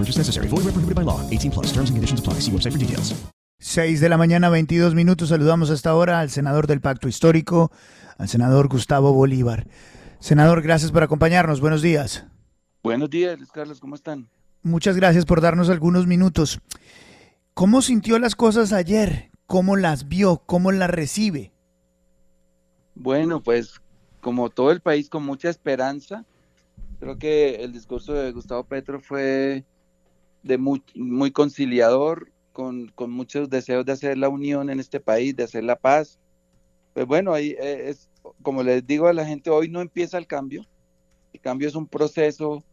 Purchase 0.00 0.18
necessary. 0.18 0.48
Void 0.48 0.64
where 0.64 0.72
prohibited 0.72 0.96
by 0.96 1.04
law. 1.04 1.20
18 1.30 1.50
plus. 1.50 1.72
Terms 1.74 1.90
and 1.90 1.96
conditions 1.98 2.20
apply. 2.20 2.40
See 2.40 2.50
website 2.50 2.72
for 2.72 2.78
details. 2.78 3.14
6 3.60 4.00
de 4.00 4.08
la 4.08 4.16
mañana, 4.16 4.48
22 4.48 4.94
minutos. 4.94 5.28
Saludamos 5.28 5.68
hasta 5.68 5.90
ahora 5.90 6.20
al 6.20 6.30
senador 6.30 6.66
del 6.66 6.80
Pacto 6.80 7.08
Histórico, 7.08 7.70
al 8.16 8.26
senador 8.26 8.68
Gustavo 8.68 9.12
Bolívar. 9.12 9.66
Senador, 10.18 10.62
gracias 10.62 10.92
por 10.92 11.02
acompañarnos. 11.02 11.60
Buenos 11.60 11.82
días. 11.82 12.24
Buenos 12.82 13.10
días, 13.10 13.36
Luis 13.38 13.52
Carlos, 13.52 13.78
¿cómo 13.78 13.94
están? 13.94 14.30
Muchas 14.62 14.96
gracias 14.96 15.26
por 15.26 15.42
darnos 15.42 15.68
algunos 15.68 16.06
minutos. 16.06 16.60
¿Cómo 17.52 17.82
sintió 17.82 18.18
las 18.18 18.34
cosas 18.34 18.72
ayer? 18.72 19.30
¿Cómo 19.46 19.76
las 19.76 20.08
vio? 20.08 20.38
¿Cómo 20.46 20.72
las 20.72 20.88
recibe? 20.88 21.52
Bueno, 22.94 23.42
pues 23.42 23.82
como 24.22 24.48
todo 24.48 24.70
el 24.70 24.80
país 24.80 25.10
con 25.10 25.24
mucha 25.24 25.50
esperanza, 25.50 26.24
creo 26.98 27.18
que 27.18 27.56
el 27.56 27.72
discurso 27.72 28.14
de 28.14 28.32
Gustavo 28.32 28.64
Petro 28.64 29.00
fue 29.00 29.66
de 30.42 30.58
muy, 30.58 30.82
muy 30.94 31.30
conciliador, 31.30 32.30
con, 32.52 32.88
con, 32.94 33.10
muchos 33.10 33.48
deseos 33.48 33.84
de 33.86 33.92
hacer 33.92 34.18
la 34.18 34.28
unión 34.28 34.70
en 34.70 34.80
este 34.80 35.00
país, 35.00 35.36
de 35.36 35.44
hacer 35.44 35.64
la 35.64 35.76
paz. 35.76 36.18
Pues 36.94 37.06
bueno, 37.06 37.32
ahí 37.32 37.50
eh, 37.60 37.88
es, 37.88 38.08
como 38.42 38.62
les 38.62 38.86
digo 38.86 39.06
a 39.06 39.12
la 39.12 39.24
gente, 39.24 39.50
hoy 39.50 39.68
no 39.68 39.80
empieza 39.80 40.18
el 40.18 40.26
cambio. 40.26 40.66
El 41.32 41.40
cambio 41.40 41.68
es 41.68 41.74
un 41.74 41.86
proceso 41.86 42.64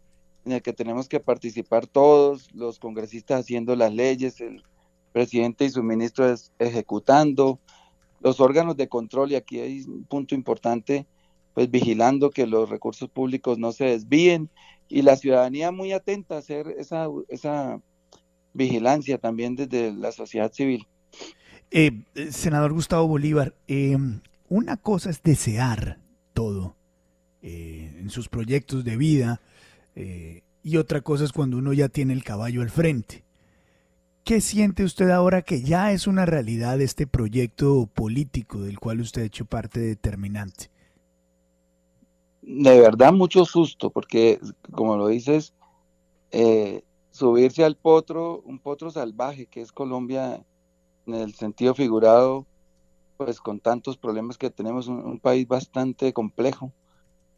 en 0.46 0.54
el 0.54 0.62
que 0.62 0.74
tenemos 0.74 1.08
que 1.08 1.20
participar 1.20 1.88
todos, 1.88 2.50
los 2.54 2.80
congresistas 2.80 3.42
haciendo 3.42 3.76
las 3.76 3.94
leyes, 3.94 4.40
el 4.42 4.64
presidente 5.12 5.66
y 5.66 5.70
su 5.70 5.84
ministro 5.84 6.34
ejecutando, 6.58 7.60
los 8.22 8.40
órganos 8.40 8.78
de 8.78 8.88
control, 8.88 9.32
y 9.32 9.36
aquí 9.36 9.60
hay 9.60 9.82
un 9.82 10.06
punto 10.06 10.36
importante, 10.36 11.06
pues 11.54 11.70
vigilando 11.70 12.30
que 12.30 12.48
los 12.48 12.70
recursos 12.70 13.10
públicos 13.10 13.58
no 13.58 13.72
se 13.72 13.86
desvíen 13.86 14.50
y 14.90 15.02
la 15.02 15.16
ciudadanía 15.16 15.72
muy 15.72 15.92
atenta 15.92 16.36
a 16.36 16.40
hacer 16.40 16.68
esa, 16.78 17.08
esa 17.28 17.82
vigilancia 18.54 19.18
también 19.18 19.56
desde 19.56 19.92
la 19.94 20.12
sociedad 20.12 20.52
civil. 20.52 20.88
Eh, 21.72 21.92
senador 22.32 22.74
Gustavo 22.74 23.08
Bolívar, 23.08 23.54
eh, 23.68 23.98
una 24.50 24.78
cosa 24.78 25.10
es 25.10 25.22
desear 25.22 26.00
todo 26.34 26.76
eh, 27.42 27.96
en 28.00 28.10
sus 28.10 28.30
proyectos 28.30 28.84
de 28.84 28.98
vida 28.98 29.42
eh, 29.96 30.44
y 30.64 30.78
otra 30.78 31.02
cosa 31.02 31.24
es 31.24 31.32
cuando 31.32 31.58
uno 31.58 31.74
ya 31.74 31.90
tiene 31.90 32.14
el 32.14 32.24
caballo 32.24 32.62
al 32.62 32.70
frente. 32.70 33.24
¿Qué 34.24 34.42
siente 34.42 34.84
usted 34.84 35.10
ahora 35.10 35.42
que 35.42 35.62
ya 35.62 35.92
es 35.92 36.08
una 36.08 36.26
realidad 36.26 36.82
este 36.82 37.08
proyecto 37.08 37.88
político 37.94 38.62
del 38.62 38.80
cual 38.80 39.02
usted 39.02 39.22
ha 39.22 39.26
hecho 39.26 39.46
parte 39.46 39.80
determinante? 39.80 40.70
De 42.50 42.80
verdad, 42.80 43.12
mucho 43.12 43.44
susto, 43.44 43.90
porque 43.90 44.40
como 44.72 44.96
lo 44.96 45.08
dices, 45.08 45.54
eh, 46.32 46.82
subirse 47.12 47.66
al 47.66 47.76
potro, 47.76 48.42
un 48.46 48.60
potro 48.60 48.90
salvaje 48.90 49.48
que 49.48 49.60
es 49.60 49.74
Colombia 49.74 50.46
en 51.08 51.14
el 51.14 51.34
sentido 51.36 51.76
figurado, 51.76 52.48
pues 53.18 53.42
con 53.42 53.60
tantos 53.60 53.98
problemas 53.98 54.38
que 54.38 54.50
tenemos, 54.50 54.88
un, 54.88 55.20
país 55.20 55.46
bastante 55.46 56.14
complejo, 56.14 56.72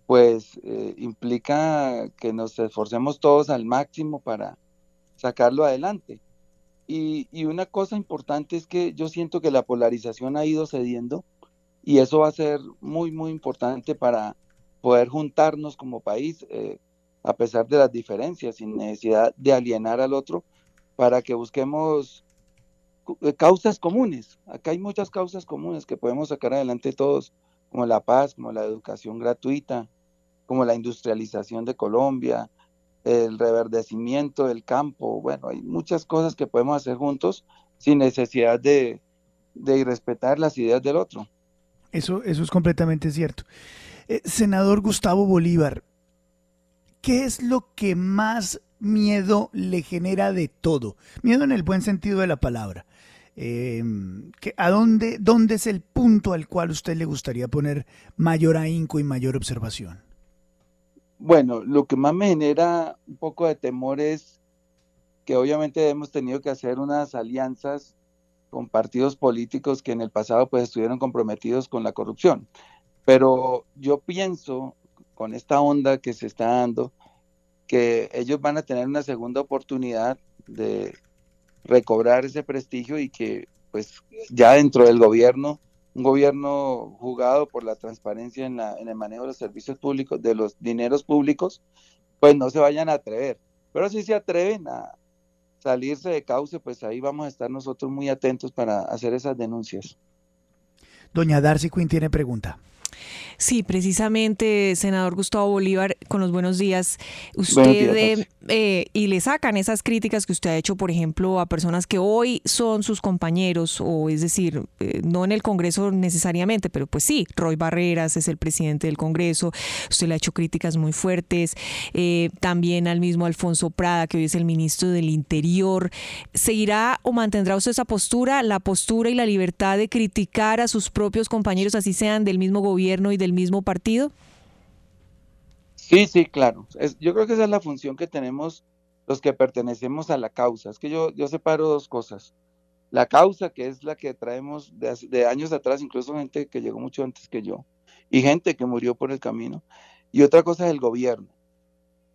pues 0.06 0.60
eh, 0.62 0.94
implica 1.00 2.08
que 2.10 2.32
nos 2.32 2.60
esforcemos 2.60 3.20
todos 3.20 3.50
al 3.50 3.66
máximo 3.66 4.20
para 4.20 4.60
sacarlo 5.16 5.66
adelante. 5.66 6.20
Y, 6.86 7.28
y, 7.32 7.46
una 7.46 7.66
cosa 7.66 7.96
importante 7.96 8.58
es 8.58 8.68
que 8.68 8.94
yo 8.94 9.10
siento 9.10 9.42
que 9.42 9.50
la 9.50 9.64
polarización 9.64 10.38
ha 10.38 10.46
ido 10.46 10.68
cediendo 10.68 11.26
y 11.84 11.98
eso 11.98 12.20
va 12.20 12.28
a 12.28 12.32
ser 12.32 12.60
muy, 12.80 13.12
muy 13.12 13.32
importante 13.32 13.96
para 13.96 14.36
poder 14.82 15.08
juntarnos 15.10 15.76
como 15.76 16.00
país, 16.00 16.46
eh, 16.50 16.80
a 17.24 17.34
pesar 17.34 17.68
de 17.68 17.78
las 17.78 17.92
diferencias, 17.92 18.58
sin 18.58 18.78
necesidad 18.78 19.34
de 19.36 19.54
alienar 19.54 20.00
al 20.02 20.14
otro, 20.14 20.44
para 20.96 21.22
que 21.22 21.34
busquemos 21.34 22.24
eh, 23.22 23.34
causas 23.34 23.80
comunes. 23.80 24.40
Acá 24.46 24.72
hay 24.72 24.80
muchas 24.80 25.10
causas 25.10 25.46
comunes 25.46 25.86
que 25.86 25.98
podemos 25.98 26.30
sacar 26.30 26.54
adelante 26.54 26.94
todos, 26.94 27.34
como 27.70 27.86
la 27.86 28.00
paz, 28.00 28.36
como 28.36 28.52
la 28.52 28.64
educación 28.64 29.20
gratuita, 29.20 29.88
como 30.46 30.66
la 30.66 30.76
industrialización 30.76 31.66
de 31.66 31.76
Colombia, 31.76 32.50
el 33.04 33.38
reverdecimiento 33.38 34.48
del 34.48 34.64
campo. 34.64 35.22
Bueno, 35.22 35.50
hay 35.50 35.62
muchas 35.62 36.06
cosas 36.06 36.36
que 36.36 36.48
podemos 36.48 36.76
hacer 36.78 36.96
juntos 36.96 37.46
sin 37.78 38.00
necesidad 38.00 38.60
de, 38.60 39.02
de 39.54 39.78
irrespetar 39.78 40.40
las 40.40 40.58
ideas 40.58 40.82
del 40.82 40.96
otro. 40.98 41.28
Eso, 41.92 42.24
eso 42.24 42.44
es 42.44 42.50
completamente 42.50 43.12
cierto. 43.12 43.44
Eh, 44.10 44.22
senador 44.26 44.82
Gustavo 44.82 45.28
Bolívar, 45.28 45.84
¿qué 47.00 47.26
es 47.26 47.44
lo 47.44 47.68
que 47.76 47.96
más 47.96 48.60
miedo 48.80 49.52
le 49.54 49.84
genera 49.84 50.34
de 50.34 50.48
todo? 50.48 50.98
Miedo 51.22 51.44
en 51.44 51.52
el 51.52 51.62
buen 51.62 51.84
sentido 51.84 52.20
de 52.20 52.26
la 52.26 52.38
palabra. 52.38 52.88
Eh, 53.36 53.84
¿A 54.58 54.72
dónde, 54.72 55.20
dónde 55.20 55.56
es 55.56 55.68
el 55.68 55.82
punto 55.82 56.34
al 56.34 56.48
cual 56.48 56.72
usted 56.72 56.98
le 56.98 57.06
gustaría 57.06 57.48
poner 57.48 57.86
mayor 58.18 58.58
ahínco 58.58 59.00
y 59.00 59.04
mayor 59.04 59.38
observación? 59.38 60.02
Bueno, 61.20 61.64
lo 61.64 61.86
que 61.86 61.96
más 61.96 62.16
me 62.16 62.30
genera 62.30 62.98
un 63.08 63.16
poco 63.16 63.46
de 63.46 63.54
temor 63.54 64.00
es 64.00 64.42
que 65.24 65.36
obviamente 65.36 65.88
hemos 65.88 66.10
tenido 66.10 66.42
que 66.42 66.50
hacer 66.50 66.80
unas 66.80 67.14
alianzas 67.14 67.96
con 68.50 68.68
partidos 68.68 69.16
políticos 69.16 69.84
que 69.84 69.92
en 69.92 70.02
el 70.02 70.10
pasado 70.10 70.50
pues 70.50 70.64
estuvieron 70.64 70.98
comprometidos 70.98 71.70
con 71.70 71.84
la 71.84 71.92
corrupción. 71.92 72.48
Pero 73.06 73.66
yo 73.76 74.00
pienso 74.00 74.76
con 75.14 75.34
esta 75.34 75.60
onda 75.62 75.98
que 75.98 76.14
se 76.14 76.28
está 76.28 76.48
dando 76.48 76.94
que 77.68 78.10
ellos 78.14 78.42
van 78.42 78.58
a 78.58 78.64
tener 78.64 78.88
una 78.88 79.04
segunda 79.04 79.42
oportunidad 79.42 80.18
de 80.48 80.98
recobrar 81.64 82.26
ese 82.26 82.42
prestigio 82.42 82.98
y 82.98 83.10
que 83.10 83.48
pues 83.72 83.94
ya 84.32 84.54
dentro 84.54 84.86
del 84.86 84.98
gobierno, 84.98 85.60
un 85.94 86.02
gobierno 86.02 86.98
jugado 87.00 87.48
por 87.48 87.64
la 87.64 87.76
transparencia 87.76 88.48
en, 88.48 88.58
la, 88.58 88.76
en 88.80 88.88
el 88.88 88.96
manejo 88.96 89.22
de 89.22 89.28
los 89.28 89.38
servicios 89.38 89.78
públicos, 89.78 90.20
de 90.20 90.34
los 90.34 90.56
dineros 90.60 91.04
públicos, 91.04 91.62
pues 92.20 92.36
no 92.36 92.50
se 92.50 92.58
vayan 92.58 92.90
a 92.90 92.94
atrever. 92.94 93.40
Pero 93.72 93.88
si 93.90 94.02
se 94.02 94.16
atreven 94.16 94.68
a 94.68 94.94
salirse 95.60 96.10
de 96.10 96.24
cauce, 96.24 96.60
pues 96.60 96.84
ahí 96.84 97.00
vamos 97.00 97.26
a 97.26 97.30
estar 97.30 97.52
nosotros 97.52 97.92
muy 97.92 98.10
atentos 98.10 98.52
para 98.52 98.82
hacer 98.82 99.14
esas 99.14 99.38
denuncias. 99.38 99.98
Doña 101.14 101.42
Darcy 101.42 101.70
Quinn 101.70 101.88
tiene 101.88 102.10
pregunta. 102.10 102.58
Sí, 103.40 103.64
precisamente, 103.64 104.74
senador 104.76 105.16
Gustavo 105.16 105.50
Bolívar, 105.50 105.96
con 106.10 106.20
los 106.20 106.30
buenos 106.30 106.58
días. 106.58 106.98
Usted 107.38 107.94
días, 107.94 108.28
eh, 108.50 108.88
y 108.92 109.08
le 109.08 109.22
sacan 109.22 109.56
esas 109.56 109.82
críticas 109.82 110.26
que 110.26 110.34
usted 110.34 110.50
ha 110.50 110.58
hecho, 110.58 110.76
por 110.76 110.92
ejemplo, 110.92 111.40
a 111.40 111.46
personas 111.46 111.88
que 111.88 112.00
hoy 112.00 112.42
son 112.44 112.84
sus 112.84 113.00
compañeros, 113.00 113.80
o 113.80 114.10
es 114.10 114.20
decir, 114.20 114.64
eh, 114.82 115.00
no 115.06 115.24
en 115.24 115.32
el 115.32 115.42
Congreso 115.42 115.90
necesariamente, 115.90 116.70
pero 116.70 116.86
pues 116.86 117.06
sí, 117.06 117.26
Roy 117.38 117.56
Barreras 117.56 118.18
es 118.18 118.28
el 118.28 118.36
presidente 118.36 118.88
del 118.88 118.98
Congreso. 118.98 119.54
Usted 119.90 120.08
le 120.08 120.16
ha 120.16 120.18
hecho 120.18 120.34
críticas 120.34 120.76
muy 120.76 120.92
fuertes. 120.92 121.56
Eh, 121.94 122.32
también 122.42 122.90
al 122.90 123.00
mismo 123.00 123.26
Alfonso 123.26 123.70
Prada, 123.70 124.08
que 124.08 124.18
hoy 124.18 124.26
es 124.26 124.36
el 124.36 124.44
ministro 124.44 124.90
del 124.90 125.10
Interior. 125.10 125.92
¿Seguirá 126.34 127.00
o 127.04 127.14
mantendrá 127.14 127.56
usted 127.56 127.72
esa 127.72 127.86
postura, 127.86 128.44
la 128.44 128.60
postura 128.60 129.10
y 129.10 129.16
la 129.16 129.26
libertad 129.26 129.78
de 129.78 129.88
criticar 129.88 130.60
a 130.60 130.68
sus 130.68 130.90
propios 130.90 131.30
compañeros, 131.30 131.74
así 131.74 131.94
sean 131.94 132.26
del 132.26 132.38
mismo 132.38 132.60
gobierno 132.60 133.14
y 133.14 133.18
del 133.18 133.29
mismo 133.34 133.62
partido? 133.62 134.12
Sí, 135.76 136.06
sí, 136.08 136.26
claro. 136.26 136.68
Yo 137.00 137.14
creo 137.14 137.26
que 137.26 137.34
esa 137.34 137.46
es 137.46 137.50
la 137.50 137.62
función 137.62 137.96
que 137.96 138.08
tenemos 138.08 138.64
los 139.08 139.22
que 139.22 139.34
pertenecemos 139.34 140.12
a 140.12 140.18
la 140.18 140.30
causa. 140.30 140.70
Es 140.70 140.78
que 140.78 140.90
yo, 140.90 141.12
yo 141.12 141.28
separo 141.28 141.68
dos 141.68 141.88
cosas. 141.88 142.36
la 142.92 143.08
causa, 143.08 143.50
que 143.50 143.68
es 143.68 143.84
la 143.84 143.96
que 143.96 144.14
traemos 144.14 144.72
de, 144.78 145.26
años 145.26 145.52
atrás, 145.52 145.82
incluso 145.82 146.14
gente 146.16 146.48
que 146.48 146.62
llegó 146.62 146.80
mucho 146.80 147.04
antes 147.04 147.28
que 147.28 147.42
yo, 147.42 147.66
y 148.10 148.22
gente 148.22 148.56
que 148.56 148.66
murió 148.66 148.96
por 148.96 149.12
el 149.12 149.20
camino. 149.20 149.64
Y 150.12 150.22
otra 150.22 150.44
cosa 150.44 150.66
es 150.66 150.72
el 150.72 150.80
gobierno. 150.80 151.28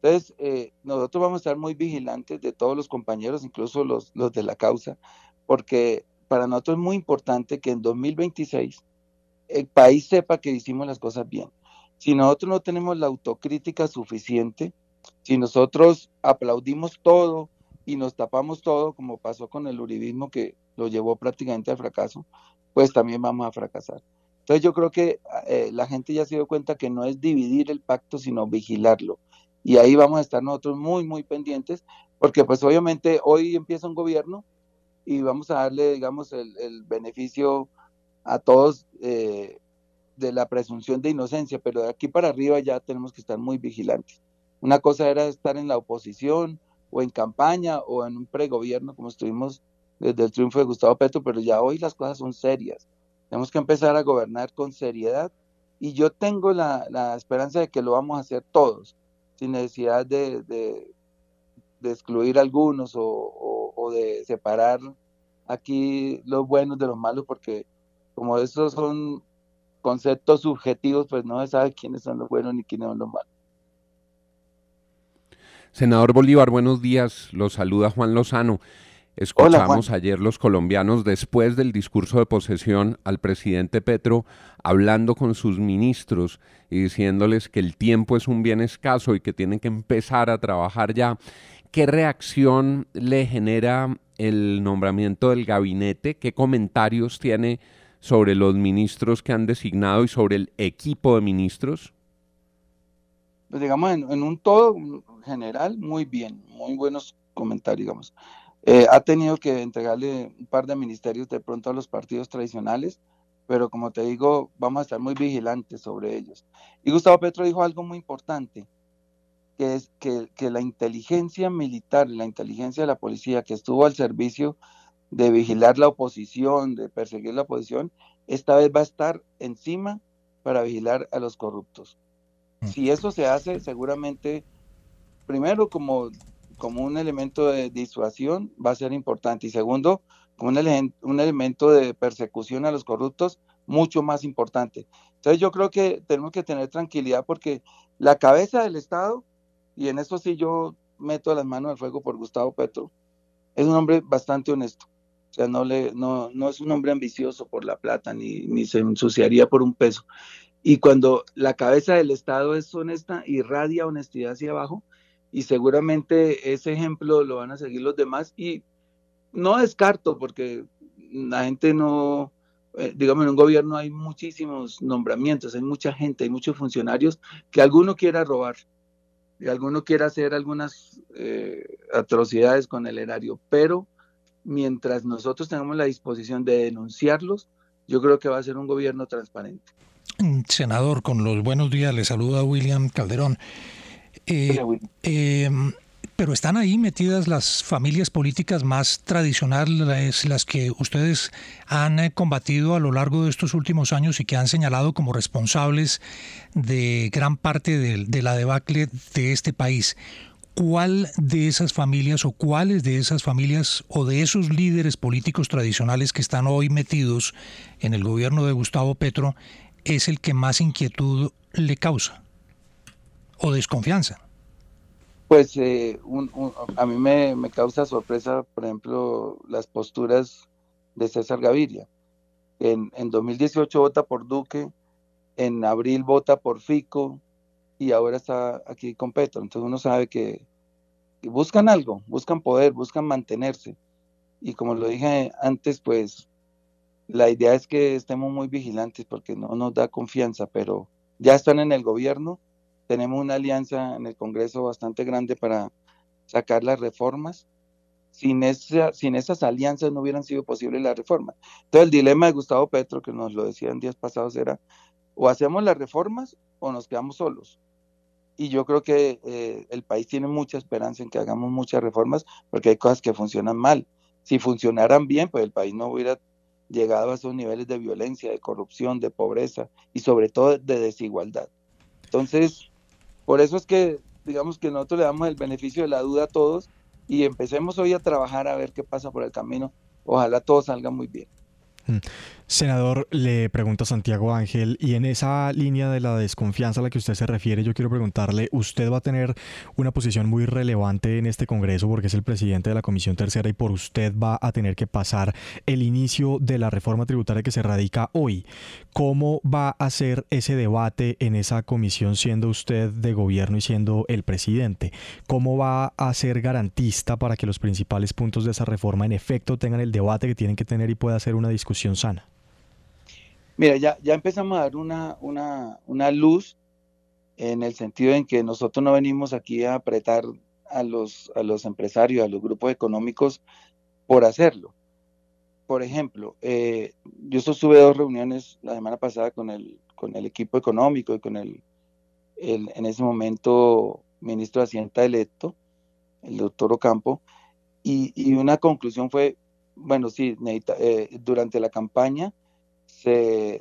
Entonces, 0.03 0.35
eh, 0.39 0.73
nosotros 0.83 1.23
vamos 1.23 1.37
a 1.37 1.43
estar 1.43 1.57
muy 1.57 1.75
vigilantes 1.75 2.41
de 2.41 2.53
todos 2.53 2.77
los 2.77 2.89
compañeros, 2.89 3.45
incluso 3.45 3.85
los, 3.85 4.13
los 4.15 4.33
de 4.33 4.43
la 4.43 4.55
causa, 4.55 4.99
porque 5.47 6.05
para 6.29 6.47
nosotros 6.47 6.77
es 6.77 6.83
muy 6.83 6.97
importante 6.97 7.61
que 7.61 7.71
en 7.71 7.83
2026 7.83 8.85
el 9.49 9.67
país 9.67 10.09
sepa 10.09 10.39
que 10.39 10.51
hicimos 10.51 10.87
las 10.87 10.99
cosas 10.99 11.29
bien. 11.29 11.51
Si 11.99 12.15
nosotros 12.15 12.49
no 12.49 12.61
tenemos 12.61 12.99
la 12.99 13.07
autocrítica 13.07 13.89
suficiente, 13.89 14.73
si 15.23 15.39
nosotros 15.39 16.11
aplaudimos 16.23 16.99
todo 17.03 17.49
y 17.87 17.97
nos 17.97 18.15
tapamos 18.15 18.63
todo, 18.63 18.93
como 18.93 19.19
pasó 19.19 19.49
con 19.49 19.67
el 19.67 19.81
uribismo 19.81 20.31
que 20.31 20.55
lo 20.77 20.89
llevó 20.89 21.17
prácticamente 21.17 21.71
al 21.71 21.77
fracaso, 21.77 22.25
pues 22.73 22.93
también 22.93 23.23
vamos 23.23 23.47
a 23.47 23.53
fracasar. 23.53 24.03
Entonces 24.41 24.63
yo 24.63 24.75
creo 24.75 24.91
que 24.91 25.21
eh, 25.47 25.71
la 25.73 25.87
gente 25.87 26.13
ya 26.13 26.27
se 26.27 26.35
dio 26.35 26.47
cuenta 26.47 26.75
que 26.75 26.91
no 26.91 27.05
es 27.05 27.21
dividir 27.21 27.71
el 27.71 27.81
pacto, 27.81 28.19
sino 28.19 28.47
vigilarlo. 28.47 29.19
Y 29.63 29.79
ahí 29.79 29.97
vamos 29.97 30.19
a 30.19 30.21
estar 30.21 30.43
nosotros 30.43 30.77
muy, 30.77 31.07
muy 31.07 31.23
pendientes, 31.23 31.83
porque 32.19 32.45
pues 32.45 32.63
obviamente 32.63 33.21
hoy 33.25 33.57
empieza 33.57 33.89
un 33.89 33.95
gobierno 33.95 34.45
y 35.07 35.23
vamos 35.23 35.51
a 35.51 35.55
darle, 35.55 35.95
digamos, 35.95 36.33
el, 36.33 36.83
beneficio 36.85 37.69
a 38.25 38.39
todos 38.39 38.87
eh, 39.01 39.59
de 40.17 40.33
la 40.33 40.49
presunción 40.49 41.03
de 41.03 41.11
inocencia, 41.11 41.59
pero 41.59 41.83
de 41.83 41.91
aquí 41.91 42.09
para 42.09 42.29
arriba 42.29 42.59
ya 42.61 42.81
tenemos 42.81 43.13
que 43.13 43.21
estar 43.21 43.39
muy 43.39 43.59
vigilantes. 43.59 44.21
Una 44.61 44.79
cosa 44.79 45.09
era 45.09 45.27
estar 45.27 45.57
en 45.57 45.69
la 45.69 45.77
oposición 45.77 46.59
o 46.91 47.03
en 47.03 47.11
campaña 47.11 47.81
o 47.81 48.07
en 48.07 48.17
un 48.17 48.27
pregobierno 48.27 48.95
como 48.95 49.09
estuvimos 49.09 49.63
desde 49.99 50.25
el 50.25 50.33
triunfo 50.33 50.59
de 50.59 50.65
Gustavo 50.65 50.97
Petro, 50.97 51.23
pero 51.23 51.41
ya 51.41 51.61
hoy 51.61 51.79
las 51.79 51.95
cosas 51.95 52.19
son 52.19 52.33
serias. 52.33 52.89
Tenemos 53.29 53.51
que 53.51 53.59
empezar 53.59 53.97
a 53.97 54.03
gobernar 54.03 54.53
con 54.53 54.73
seriedad 54.73 55.33
y 55.81 55.93
yo 55.93 56.11
tengo 56.11 56.53
la, 56.53 57.15
esperanza 57.17 57.61
de 57.61 57.69
que 57.69 57.83
lo 57.83 57.93
vamos 57.93 58.17
a 58.17 58.21
hacer 58.21 58.45
todos, 58.53 58.97
sin 59.37 59.53
necesidad 59.53 60.07
de, 60.07 60.43
de, 60.43 60.95
excluir 61.83 62.39
algunos 62.39 62.93
o, 62.95 63.91
de 63.93 64.25
separar 64.25 64.81
aquí 65.47 66.23
los 66.25 66.47
buenos 66.47 66.79
de 66.79 66.87
los 66.87 66.97
malos, 66.97 67.25
porque 67.27 67.67
como 68.15 68.39
esos 68.39 68.73
son 68.73 69.23
conceptos 69.81 70.43
subjetivos, 70.43 71.07
pues 71.09 71.25
no 71.25 71.41
se 71.41 71.49
sabe 71.49 71.73
quiénes 71.73 72.03
son 72.03 72.19
los 72.19 72.29
buenos 72.29 72.55
ni 72.55 72.65
quiénes 72.65 72.89
son 72.89 72.99
los 72.99 73.09
malos. 73.09 73.29
Senador 75.73 76.13
Bolívar, 76.13 76.51
buenos 76.51 76.81
días. 76.81 77.29
Los 77.33 77.55
saluda 77.55 77.91
Juan 77.91 78.15
Lozano. 78.15 78.61
Escuchamos 79.17 79.91
ayer 79.91 80.19
los 80.19 80.39
colombianos 80.39 81.05
después 81.05 81.55
del 81.55 81.71
discurso 81.71 82.19
de 82.19 82.27
posesión 82.27 82.99
al 83.05 83.19
presidente 83.19 83.81
Petro 83.81 84.25
hablando 84.63 85.15
con 85.15 85.37
sus 85.37 85.61
ministros 85.61 86.41
y 86.69 86.83
diciéndoles 86.83 87.49
que 87.49 87.61
el 87.61 87.77
tiempo 87.77 88.17
es 88.17 88.27
un 88.27 88.43
bien 88.43 88.61
escaso 88.61 89.15
y 89.15 89.21
que 89.21 89.33
tienen 89.33 89.61
que 89.61 89.69
empezar 89.69 90.31
a 90.31 90.39
trabajar 90.39 90.95
ya. 90.95 91.17
¿Qué 91.71 91.87
reacción 91.87 92.89
le 92.93 93.27
genera 93.27 93.97
el 94.19 94.65
nombramiento 94.65 95.31
del 95.31 95.45
gabinete? 95.45 96.17
¿Qué 96.17 96.33
comentarios 96.33 97.21
tiene 97.21 97.61
sobre 98.05 98.35
los 98.35 98.55
ministros 98.55 99.23
que 99.23 99.33
han 99.33 99.47
designado 99.47 100.05
y 100.05 100.09
sobre 100.09 100.37
el 100.37 100.53
equipo 100.59 101.15
de 101.15 101.23
ministros? 101.23 101.95
Pues 103.49 103.63
digamos, 103.63 103.93
en, 103.93 104.13
en 104.13 104.23
un 104.23 104.37
todo 104.37 104.77
general, 105.25 105.79
muy 105.79 106.05
bien, 106.05 106.45
muy 106.49 106.77
buenos 106.77 107.17
comentarios, 107.33 107.87
digamos. 107.87 108.15
Eh, 108.65 108.87
ha 108.91 109.01
tenido 109.01 109.39
que 109.39 109.63
entregarle 109.63 110.35
un 110.39 110.45
par 110.45 110.67
de 110.67 110.77
ministerios 110.77 111.31
de 111.31 111.41
pronto 111.41 111.71
a 111.71 111.73
los 111.73 111.89
partidos 111.89 112.29
tradicionales, 112.29 113.01
pero 113.47 113.71
como 113.71 113.91
te 113.91 114.03
digo, 114.03 114.51
vamos 114.59 114.81
a 114.81 114.83
estar 114.83 115.01
muy 115.01 115.15
vigilantes 115.15 115.81
sobre 115.81 116.15
ellos. 116.15 116.45
Y 116.83 116.91
Gustavo 116.91 117.19
Petro 117.19 117.47
dijo 117.47 117.63
algo 117.63 117.85
muy 117.85 117.97
importante, 117.97 118.69
que 119.57 119.77
es 119.77 119.91
que, 119.99 120.29
que 120.35 120.51
la 120.51 120.61
inteligencia 120.61 121.49
militar, 121.49 122.11
la 122.11 122.27
inteligencia 122.27 122.83
de 122.83 122.89
la 122.89 122.99
policía 122.99 123.45
que 123.45 123.55
estuvo 123.55 123.87
al 123.87 123.95
servicio 123.95 124.59
de 125.15 125.31
vigilar 125.31 125.79
la 125.79 125.89
oposición, 125.89 126.75
de 126.75 126.89
perseguir 126.89 127.35
la 127.35 127.43
oposición, 127.43 127.93
esta 128.27 128.57
vez 128.57 128.71
va 128.75 128.81
a 128.81 128.85
estar 128.85 129.23
encima 129.39 130.01
para 130.43 130.63
vigilar 130.63 131.09
a 131.13 131.21
los 131.21 131.37
corruptos. 131.37 131.99
Mm. 132.61 132.67
Si 132.67 132.91
eso 132.91 133.13
se 133.13 133.27
hace, 133.27 133.61
seguramente, 133.61 134.45
primero 135.27 135.69
como 135.69 136.11
como 136.57 136.83
un 136.83 136.97
elemento 136.97 137.49
de 137.49 137.69
disuasión 137.69 138.53
va 138.65 138.71
a 138.71 138.77
ser 138.77 138.93
importante 138.93 139.47
y 139.47 139.51
segundo, 139.51 140.03
como 140.37 140.51
un, 140.51 140.95
un 141.03 141.21
elemento 141.21 141.71
de 141.71 141.95
persecución 141.95 142.65
a 142.65 142.71
los 142.71 142.85
corruptos 142.85 143.41
mucho 143.67 144.03
más 144.03 144.25
importante. 144.25 144.87
Entonces 145.17 145.41
yo 145.41 145.51
creo 145.51 145.71
que 145.71 146.03
tenemos 146.07 146.31
que 146.31 146.43
tener 146.43 146.69
tranquilidad 146.69 147.25
porque 147.27 147.63
la 147.99 148.17
cabeza 148.17 148.63
del 148.63 148.77
Estado, 148.77 149.25
y 149.75 149.89
en 149.89 149.99
eso 149.99 150.19
sí 150.19 150.37
yo 150.37 150.77
meto 150.99 151.35
las 151.35 151.45
manos 151.45 151.73
al 151.73 151.79
fuego 151.79 152.01
por 152.01 152.17
Gustavo 152.17 152.53
Petro, 152.53 152.91
es 153.57 153.67
un 153.67 153.75
hombre 153.75 154.01
bastante 154.05 154.53
honesto. 154.53 154.87
O 155.35 155.37
sea, 155.37 155.49
no, 155.49 155.65
le, 155.65 155.91
no, 155.95 156.31
no 156.33 156.49
es 156.49 156.61
un 156.61 156.71
hombre 156.71 156.93
ambicioso 156.93 157.49
por 157.49 157.65
la 157.65 157.77
plata, 157.77 158.15
ni, 158.15 158.43
ni 158.43 158.67
se 158.67 158.79
ensuciaría 158.79 159.49
por 159.49 159.65
un 159.65 159.75
peso. 159.75 160.07
Y 160.63 160.79
cuando 160.79 161.25
la 161.35 161.55
cabeza 161.55 161.95
del 161.95 162.13
Estado 162.13 162.55
es 162.55 162.73
honesta, 162.73 163.25
irradia 163.27 163.85
honestidad 163.85 164.35
hacia 164.35 164.53
abajo, 164.53 164.85
y 165.33 165.43
seguramente 165.43 166.53
ese 166.53 166.73
ejemplo 166.73 167.25
lo 167.25 167.35
van 167.35 167.51
a 167.51 167.57
seguir 167.57 167.81
los 167.83 167.97
demás 167.97 168.33
y 168.37 168.63
no 169.33 169.59
descarto 169.59 170.19
porque 170.19 170.67
la 171.11 171.43
gente 171.43 171.75
no, 171.75 172.33
eh, 172.79 172.93
digamos, 172.95 173.25
en 173.25 173.31
un 173.31 173.37
gobierno 173.37 173.77
hay 173.77 173.91
muchísimos 173.91 174.81
nombramientos, 174.83 175.57
hay 175.57 175.63
mucha 175.63 175.93
gente, 175.93 176.23
hay 176.23 176.31
muchos 176.31 176.57
funcionarios 176.57 177.19
que 177.51 177.61
alguno 177.61 177.97
quiera 177.97 178.23
robar 178.23 178.55
y 179.41 179.49
alguno 179.49 179.83
quiera 179.83 180.07
hacer 180.07 180.33
algunas 180.33 181.01
eh, 181.17 181.67
atrocidades 181.93 182.69
con 182.69 182.87
el 182.87 182.99
erario, 182.99 183.41
pero 183.49 183.89
mientras 184.45 185.05
nosotros 185.05 185.49
tengamos 185.49 185.77
la 185.77 185.85
disposición 185.85 186.45
de 186.45 186.65
denunciarlos, 186.65 187.49
yo 187.87 188.01
creo 188.01 188.19
que 188.19 188.29
va 188.29 188.39
a 188.39 188.43
ser 188.43 188.57
un 188.57 188.67
gobierno 188.67 189.07
transparente. 189.07 189.73
Senador, 190.49 191.03
con 191.03 191.25
los 191.25 191.43
buenos 191.43 191.71
días, 191.71 191.95
le 191.95 192.05
saluda 192.05 192.45
William 192.45 192.89
Calderón. 192.89 193.39
Eh, 194.27 194.59
em, 195.03 195.73
pero 196.17 196.33
están 196.33 196.57
ahí 196.57 196.79
metidas 196.79 197.27
las 197.27 197.65
familias 197.65 198.11
políticas 198.11 198.63
más 198.63 199.01
tradicionales, 199.01 200.25
las 200.25 200.45
que 200.45 200.71
ustedes 200.79 201.33
han 201.67 201.99
eh, 201.99 202.13
combatido 202.13 202.77
a 202.77 202.81
lo 202.81 202.93
largo 202.93 203.25
de 203.25 203.31
estos 203.31 203.55
últimos 203.55 203.93
años 203.93 204.21
y 204.21 204.25
que 204.25 204.37
han 204.37 204.47
señalado 204.47 204.93
como 204.93 205.13
responsables 205.13 206.01
de 206.55 207.11
gran 207.13 207.37
parte 207.37 207.79
de, 207.79 208.23
la 208.23 208.37
debacle 208.37 208.89
de 209.15 209.33
este 209.33 209.53
país. 209.53 209.97
¿Cuál 210.55 211.11
de 211.17 211.49
esas 211.49 211.73
familias 211.73 212.25
o 212.25 212.33
cuáles 212.33 212.83
de 212.85 212.99
esas 212.99 213.23
familias 213.23 213.85
o 213.89 214.05
de 214.05 214.23
esos 214.23 214.51
líderes 214.51 214.97
políticos 214.97 215.49
tradicionales 215.49 216.13
que 216.13 216.21
están 216.21 216.47
hoy 216.47 216.69
metidos 216.69 217.35
en 217.81 217.93
el 217.93 218.05
gobierno 218.05 218.47
de 218.47 218.53
Gustavo 218.53 218.95
Petro 218.95 219.35
es 219.85 220.09
el 220.09 220.21
que 220.21 220.33
más 220.33 220.61
inquietud 220.61 221.33
le 221.53 221.77
causa? 221.77 222.25
o 223.39 223.53
desconfianza? 223.53 224.19
Pues 225.29 225.57
eh, 225.57 225.99
a 226.77 226.87
mí 226.87 226.97
me, 226.97 227.51
causa 227.51 227.87
sorpresa, 227.87 228.45
por 228.55 228.65
ejemplo, 228.65 229.39
las 229.49 229.67
posturas 229.67 230.49
de 230.95 231.09
César 231.09 231.41
Gaviria. 231.41 231.89
En, 232.61 232.91
en 232.95 233.11
2018 233.11 233.81
vota 233.81 234.03
por 234.05 234.27
Duque, 234.27 234.69
en 235.37 235.65
abril 235.65 236.05
vota 236.05 236.37
por 236.39 236.61
Fico 236.61 237.21
y 237.79 237.93
ahora 237.93 238.17
está 238.17 238.63
aquí 238.67 238.95
con 238.95 239.13
Petro. 239.13 239.43
Entonces 239.43 239.67
uno 239.67 239.79
sabe 239.79 240.09
que, 240.09 240.47
buscan 241.23 241.69
algo, 241.69 242.03
buscan 242.07 242.41
poder, 242.41 242.73
buscan 242.73 243.07
mantenerse. 243.07 243.77
Y 244.41 244.55
como 244.55 244.75
lo 244.75 244.89
dije 244.89 245.33
antes, 245.41 245.81
pues 245.81 246.29
la 247.09 247.31
idea 247.31 247.55
es 247.55 247.67
que 247.67 247.97
estemos 247.97 248.33
muy 248.33 248.49
vigilantes 248.49 249.07
porque 249.07 249.35
no 249.37 249.49
nos 249.55 249.73
da 249.75 249.89
confianza, 249.89 250.47
pero 250.47 250.89
ya 251.19 251.35
están 251.35 251.61
en 251.61 251.73
el 251.73 251.83
gobierno 251.83 252.41
tenemos 252.87 253.21
una 253.21 253.35
alianza 253.35 253.97
en 253.97 254.07
el 254.07 254.17
Congreso 254.17 254.63
bastante 254.63 255.05
grande 255.05 255.37
para 255.37 255.71
sacar 256.27 256.65
las 256.65 256.81
reformas. 256.81 257.47
Sin, 258.11 258.45
esa, 258.45 258.93
sin 258.93 259.17
esas 259.17 259.43
alianzas 259.43 259.91
no 259.91 260.01
hubieran 260.01 260.23
sido 260.23 260.45
posibles 260.45 260.81
las 260.83 260.97
reformas. 260.97 261.35
Entonces 261.65 261.87
el 261.87 261.91
dilema 261.91 262.27
de 262.27 262.33
Gustavo 262.33 262.69
Petro, 262.69 263.03
que 263.03 263.13
nos 263.13 263.33
lo 263.33 263.45
decían 263.45 263.81
días 263.81 263.97
pasados, 263.97 264.37
era 264.37 264.61
o 265.17 265.29
hacemos 265.29 265.63
las 265.65 265.77
reformas 265.77 266.37
o 266.61 266.71
nos 266.71 266.87
quedamos 266.87 267.17
solos. 267.17 267.59
Y 268.37 268.49
yo 268.49 268.65
creo 268.65 268.83
que 268.83 269.21
eh, 269.25 269.67
el 269.71 269.83
país 269.83 270.07
tiene 270.07 270.27
mucha 270.27 270.59
esperanza 270.59 271.03
en 271.03 271.11
que 271.11 271.19
hagamos 271.19 271.51
muchas 271.51 271.83
reformas 271.83 272.25
porque 272.51 272.71
hay 272.71 272.77
cosas 272.77 273.01
que 273.01 273.15
funcionan 273.15 273.57
mal. 273.57 273.87
Si 274.23 274.39
funcionaran 274.39 275.07
bien, 275.07 275.29
pues 275.29 275.45
el 275.45 275.53
país 275.53 275.75
no 275.75 275.87
hubiera 275.87 276.19
llegado 276.69 277.13
a 277.13 277.15
esos 277.15 277.35
niveles 277.35 277.67
de 277.67 277.79
violencia, 277.79 278.31
de 278.31 278.39
corrupción, 278.39 279.01
de 279.01 279.11
pobreza 279.11 279.69
y 279.93 280.01
sobre 280.01 280.29
todo 280.29 280.59
de 280.59 280.81
desigualdad. 280.81 281.49
Entonces, 282.05 282.71
por 283.25 283.41
eso 283.41 283.57
es 283.57 283.67
que, 283.67 283.99
digamos 284.25 284.59
que 284.59 284.71
nosotros 284.71 284.99
le 284.99 285.05
damos 285.05 285.29
el 285.29 285.37
beneficio 285.37 285.83
de 285.83 285.89
la 285.89 286.01
duda 286.01 286.25
a 286.25 286.29
todos 286.29 286.69
y 287.07 287.25
empecemos 287.25 287.79
hoy 287.79 287.93
a 287.93 287.99
trabajar 287.99 288.49
a 288.49 288.57
ver 288.57 288.73
qué 288.73 288.83
pasa 288.83 289.11
por 289.11 289.23
el 289.23 289.31
camino, 289.31 289.73
ojalá 290.05 290.41
todo 290.41 290.63
salga 290.63 290.91
muy 290.91 291.07
bien. 291.07 291.29
Mm. 291.87 291.99
Senador, 292.47 293.09
le 293.11 293.49
pregunta 293.49 293.87
Santiago 293.87 294.35
Ángel, 294.35 294.77
y 294.79 294.95
en 294.95 295.07
esa 295.07 295.51
línea 295.53 295.91
de 295.91 296.01
la 296.01 296.17
desconfianza 296.17 296.81
a 296.81 296.83
la 296.83 296.91
que 296.91 296.99
usted 296.99 297.15
se 297.15 297.27
refiere, 297.27 297.65
yo 297.65 297.73
quiero 297.73 297.89
preguntarle, 297.89 298.49
usted 298.53 298.93
va 298.93 298.99
a 298.99 299.01
tener 299.01 299.35
una 299.77 299.93
posición 299.93 300.29
muy 300.29 300.45
relevante 300.45 301.19
en 301.19 301.27
este 301.27 301.47
Congreso 301.47 301.89
porque 301.89 302.09
es 302.09 302.15
el 302.15 302.23
presidente 302.23 302.71
de 302.71 302.75
la 302.75 302.83
Comisión 302.83 303.17
Tercera 303.17 303.49
y 303.49 303.55
por 303.55 303.73
usted 303.73 304.15
va 304.17 304.39
a 304.41 304.53
tener 304.53 304.77
que 304.77 304.87
pasar 304.87 305.35
el 305.65 305.83
inicio 305.83 306.39
de 306.39 306.59
la 306.59 306.69
reforma 306.69 307.07
tributaria 307.07 307.43
que 307.43 307.51
se 307.51 307.63
radica 307.63 308.11
hoy. 308.13 308.45
¿Cómo 308.93 309.41
va 309.43 309.71
a 309.71 309.89
ser 309.89 310.27
ese 310.31 310.55
debate 310.55 311.17
en 311.21 311.37
esa 311.37 311.63
comisión 311.63 312.15
siendo 312.15 312.49
usted 312.51 312.91
de 312.91 313.15
gobierno 313.15 313.57
y 313.57 313.63
siendo 313.63 314.05
el 314.09 314.23
presidente? 314.23 314.93
¿Cómo 315.27 315.57
va 315.57 315.95
a 315.97 316.13
ser 316.13 316.43
garantista 316.43 317.17
para 317.17 317.37
que 317.37 317.47
los 317.47 317.59
principales 317.59 318.13
puntos 318.13 318.45
de 318.45 318.51
esa 318.51 318.67
reforma 318.67 319.07
en 319.07 319.13
efecto 319.13 319.57
tengan 319.57 319.81
el 319.81 319.93
debate 319.93 320.29
que 320.29 320.35
tienen 320.35 320.57
que 320.57 320.65
tener 320.65 320.91
y 320.91 320.95
pueda 320.95 321.19
ser 321.19 321.35
una 321.35 321.49
discusión 321.49 321.74
sana? 321.75 322.27
Mira, 323.57 323.77
ya, 323.77 323.97
empezamos 324.05 324.59
a 324.59 324.63
dar 324.63 324.77
una, 324.77 325.17
una, 325.21 325.79
una 325.87 326.11
luz 326.11 326.57
en 327.37 327.63
el 327.63 327.75
sentido 327.75 328.15
en 328.15 328.27
que 328.27 328.43
nosotros 328.43 328.83
no 328.83 328.93
venimos 328.93 329.33
aquí 329.33 329.65
a 329.65 329.75
apretar 329.75 330.25
a 330.69 330.83
los, 330.83 331.31
a 331.37 331.43
los 331.43 331.65
empresarios, 331.65 332.25
a 332.25 332.29
los 332.29 332.43
grupos 332.43 332.73
económicos 332.73 333.41
por 334.07 334.25
hacerlo. 334.25 334.75
Por 335.67 335.83
ejemplo, 335.83 336.37
eh, 336.43 336.93
yo 337.29 337.41
sostuve 337.41 337.79
dos 337.79 337.97
reuniones 337.97 338.59
la 338.63 338.75
semana 338.75 338.97
pasada 338.97 339.31
con 339.31 339.51
el, 339.51 339.79
con 339.95 340.17
el 340.17 340.27
equipo 340.27 340.59
económico 340.59 341.15
y 341.15 341.21
con 341.21 341.37
el, 341.37 341.63
el 342.37 342.71
en 342.75 342.87
ese 342.87 343.03
momento 343.03 344.03
ministro 344.21 344.61
de 344.61 344.65
Hacienda 344.65 345.05
electo, 345.05 345.55
el 346.23 346.37
doctor 346.39 346.73
Ocampo, 346.73 347.21
y, 347.83 348.13
y 348.17 348.35
una 348.35 348.57
conclusión 348.57 349.11
fue, 349.11 349.37
bueno, 349.77 350.11
sí, 350.11 350.37
eh, 350.79 351.09
durante 351.21 351.61
la 351.61 351.71
campaña 351.71 352.33
se, 352.87 353.61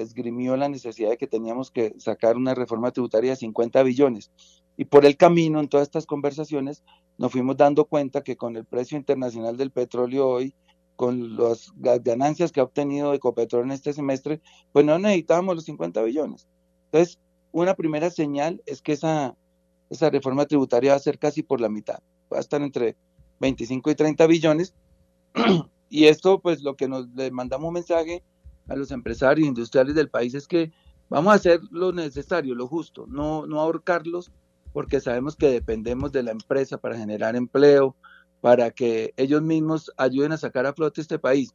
esgrimió 0.00 0.56
la 0.56 0.68
necesidad 0.68 1.10
de 1.10 1.16
que 1.16 1.26
teníamos 1.26 1.70
que 1.70 1.94
sacar 1.98 2.36
una 2.36 2.54
reforma 2.54 2.90
tributaria 2.90 3.30
de 3.30 3.36
50 3.36 3.82
billones. 3.82 4.30
Y 4.76 4.84
por 4.84 5.04
el 5.04 5.16
camino, 5.16 5.58
en 5.58 5.68
todas 5.68 5.86
estas 5.86 6.06
conversaciones, 6.06 6.84
nos 7.16 7.32
fuimos 7.32 7.56
dando 7.56 7.86
cuenta 7.86 8.22
que 8.22 8.36
con 8.36 8.56
el 8.56 8.64
precio 8.64 8.96
internacional 8.96 9.56
del 9.56 9.72
petróleo 9.72 10.28
hoy, 10.28 10.54
con 10.94 11.36
las 11.36 11.72
ganancias 11.76 12.52
que 12.52 12.60
ha 12.60 12.64
obtenido 12.64 13.14
Ecopetrol 13.14 13.64
en 13.64 13.72
este 13.72 13.92
semestre, 13.92 14.40
pues 14.72 14.84
no 14.84 14.98
necesitábamos 14.98 15.56
los 15.56 15.64
50 15.64 16.02
billones. 16.02 16.46
Entonces, 16.86 17.18
una 17.52 17.74
primera 17.74 18.10
señal 18.10 18.62
es 18.66 18.82
que 18.82 18.92
esa, 18.92 19.36
esa 19.90 20.10
reforma 20.10 20.46
tributaria 20.46 20.92
va 20.92 20.96
a 20.96 21.00
ser 21.00 21.18
casi 21.18 21.42
por 21.42 21.60
la 21.60 21.68
mitad, 21.68 21.98
va 22.32 22.38
a 22.38 22.40
estar 22.40 22.62
entre 22.62 22.96
25 23.40 23.90
y 23.90 23.94
30 23.94 24.26
billones. 24.26 24.74
y 25.88 26.06
esto, 26.06 26.40
pues 26.40 26.62
lo 26.62 26.76
que 26.76 26.88
nos 26.88 27.08
le 27.14 27.30
mandamos 27.30 27.68
un 27.68 27.74
mensaje 27.74 28.22
a 28.68 28.76
los 28.76 28.90
empresarios 28.90 29.48
industriales 29.48 29.94
del 29.94 30.10
país 30.10 30.34
es 30.34 30.46
que 30.46 30.72
vamos 31.08 31.32
a 31.32 31.36
hacer 31.36 31.60
lo 31.70 31.92
necesario, 31.92 32.54
lo 32.54 32.66
justo, 32.66 33.06
no, 33.08 33.46
no 33.46 33.60
ahorcarlos, 33.60 34.30
porque 34.72 35.00
sabemos 35.00 35.36
que 35.36 35.50
dependemos 35.50 36.12
de 36.12 36.22
la 36.22 36.32
empresa 36.32 36.78
para 36.78 36.98
generar 36.98 37.36
empleo, 37.36 37.96
para 38.40 38.70
que 38.70 39.14
ellos 39.16 39.42
mismos 39.42 39.90
ayuden 39.96 40.32
a 40.32 40.36
sacar 40.36 40.66
a 40.66 40.74
flote 40.74 41.00
este 41.00 41.18
país, 41.18 41.54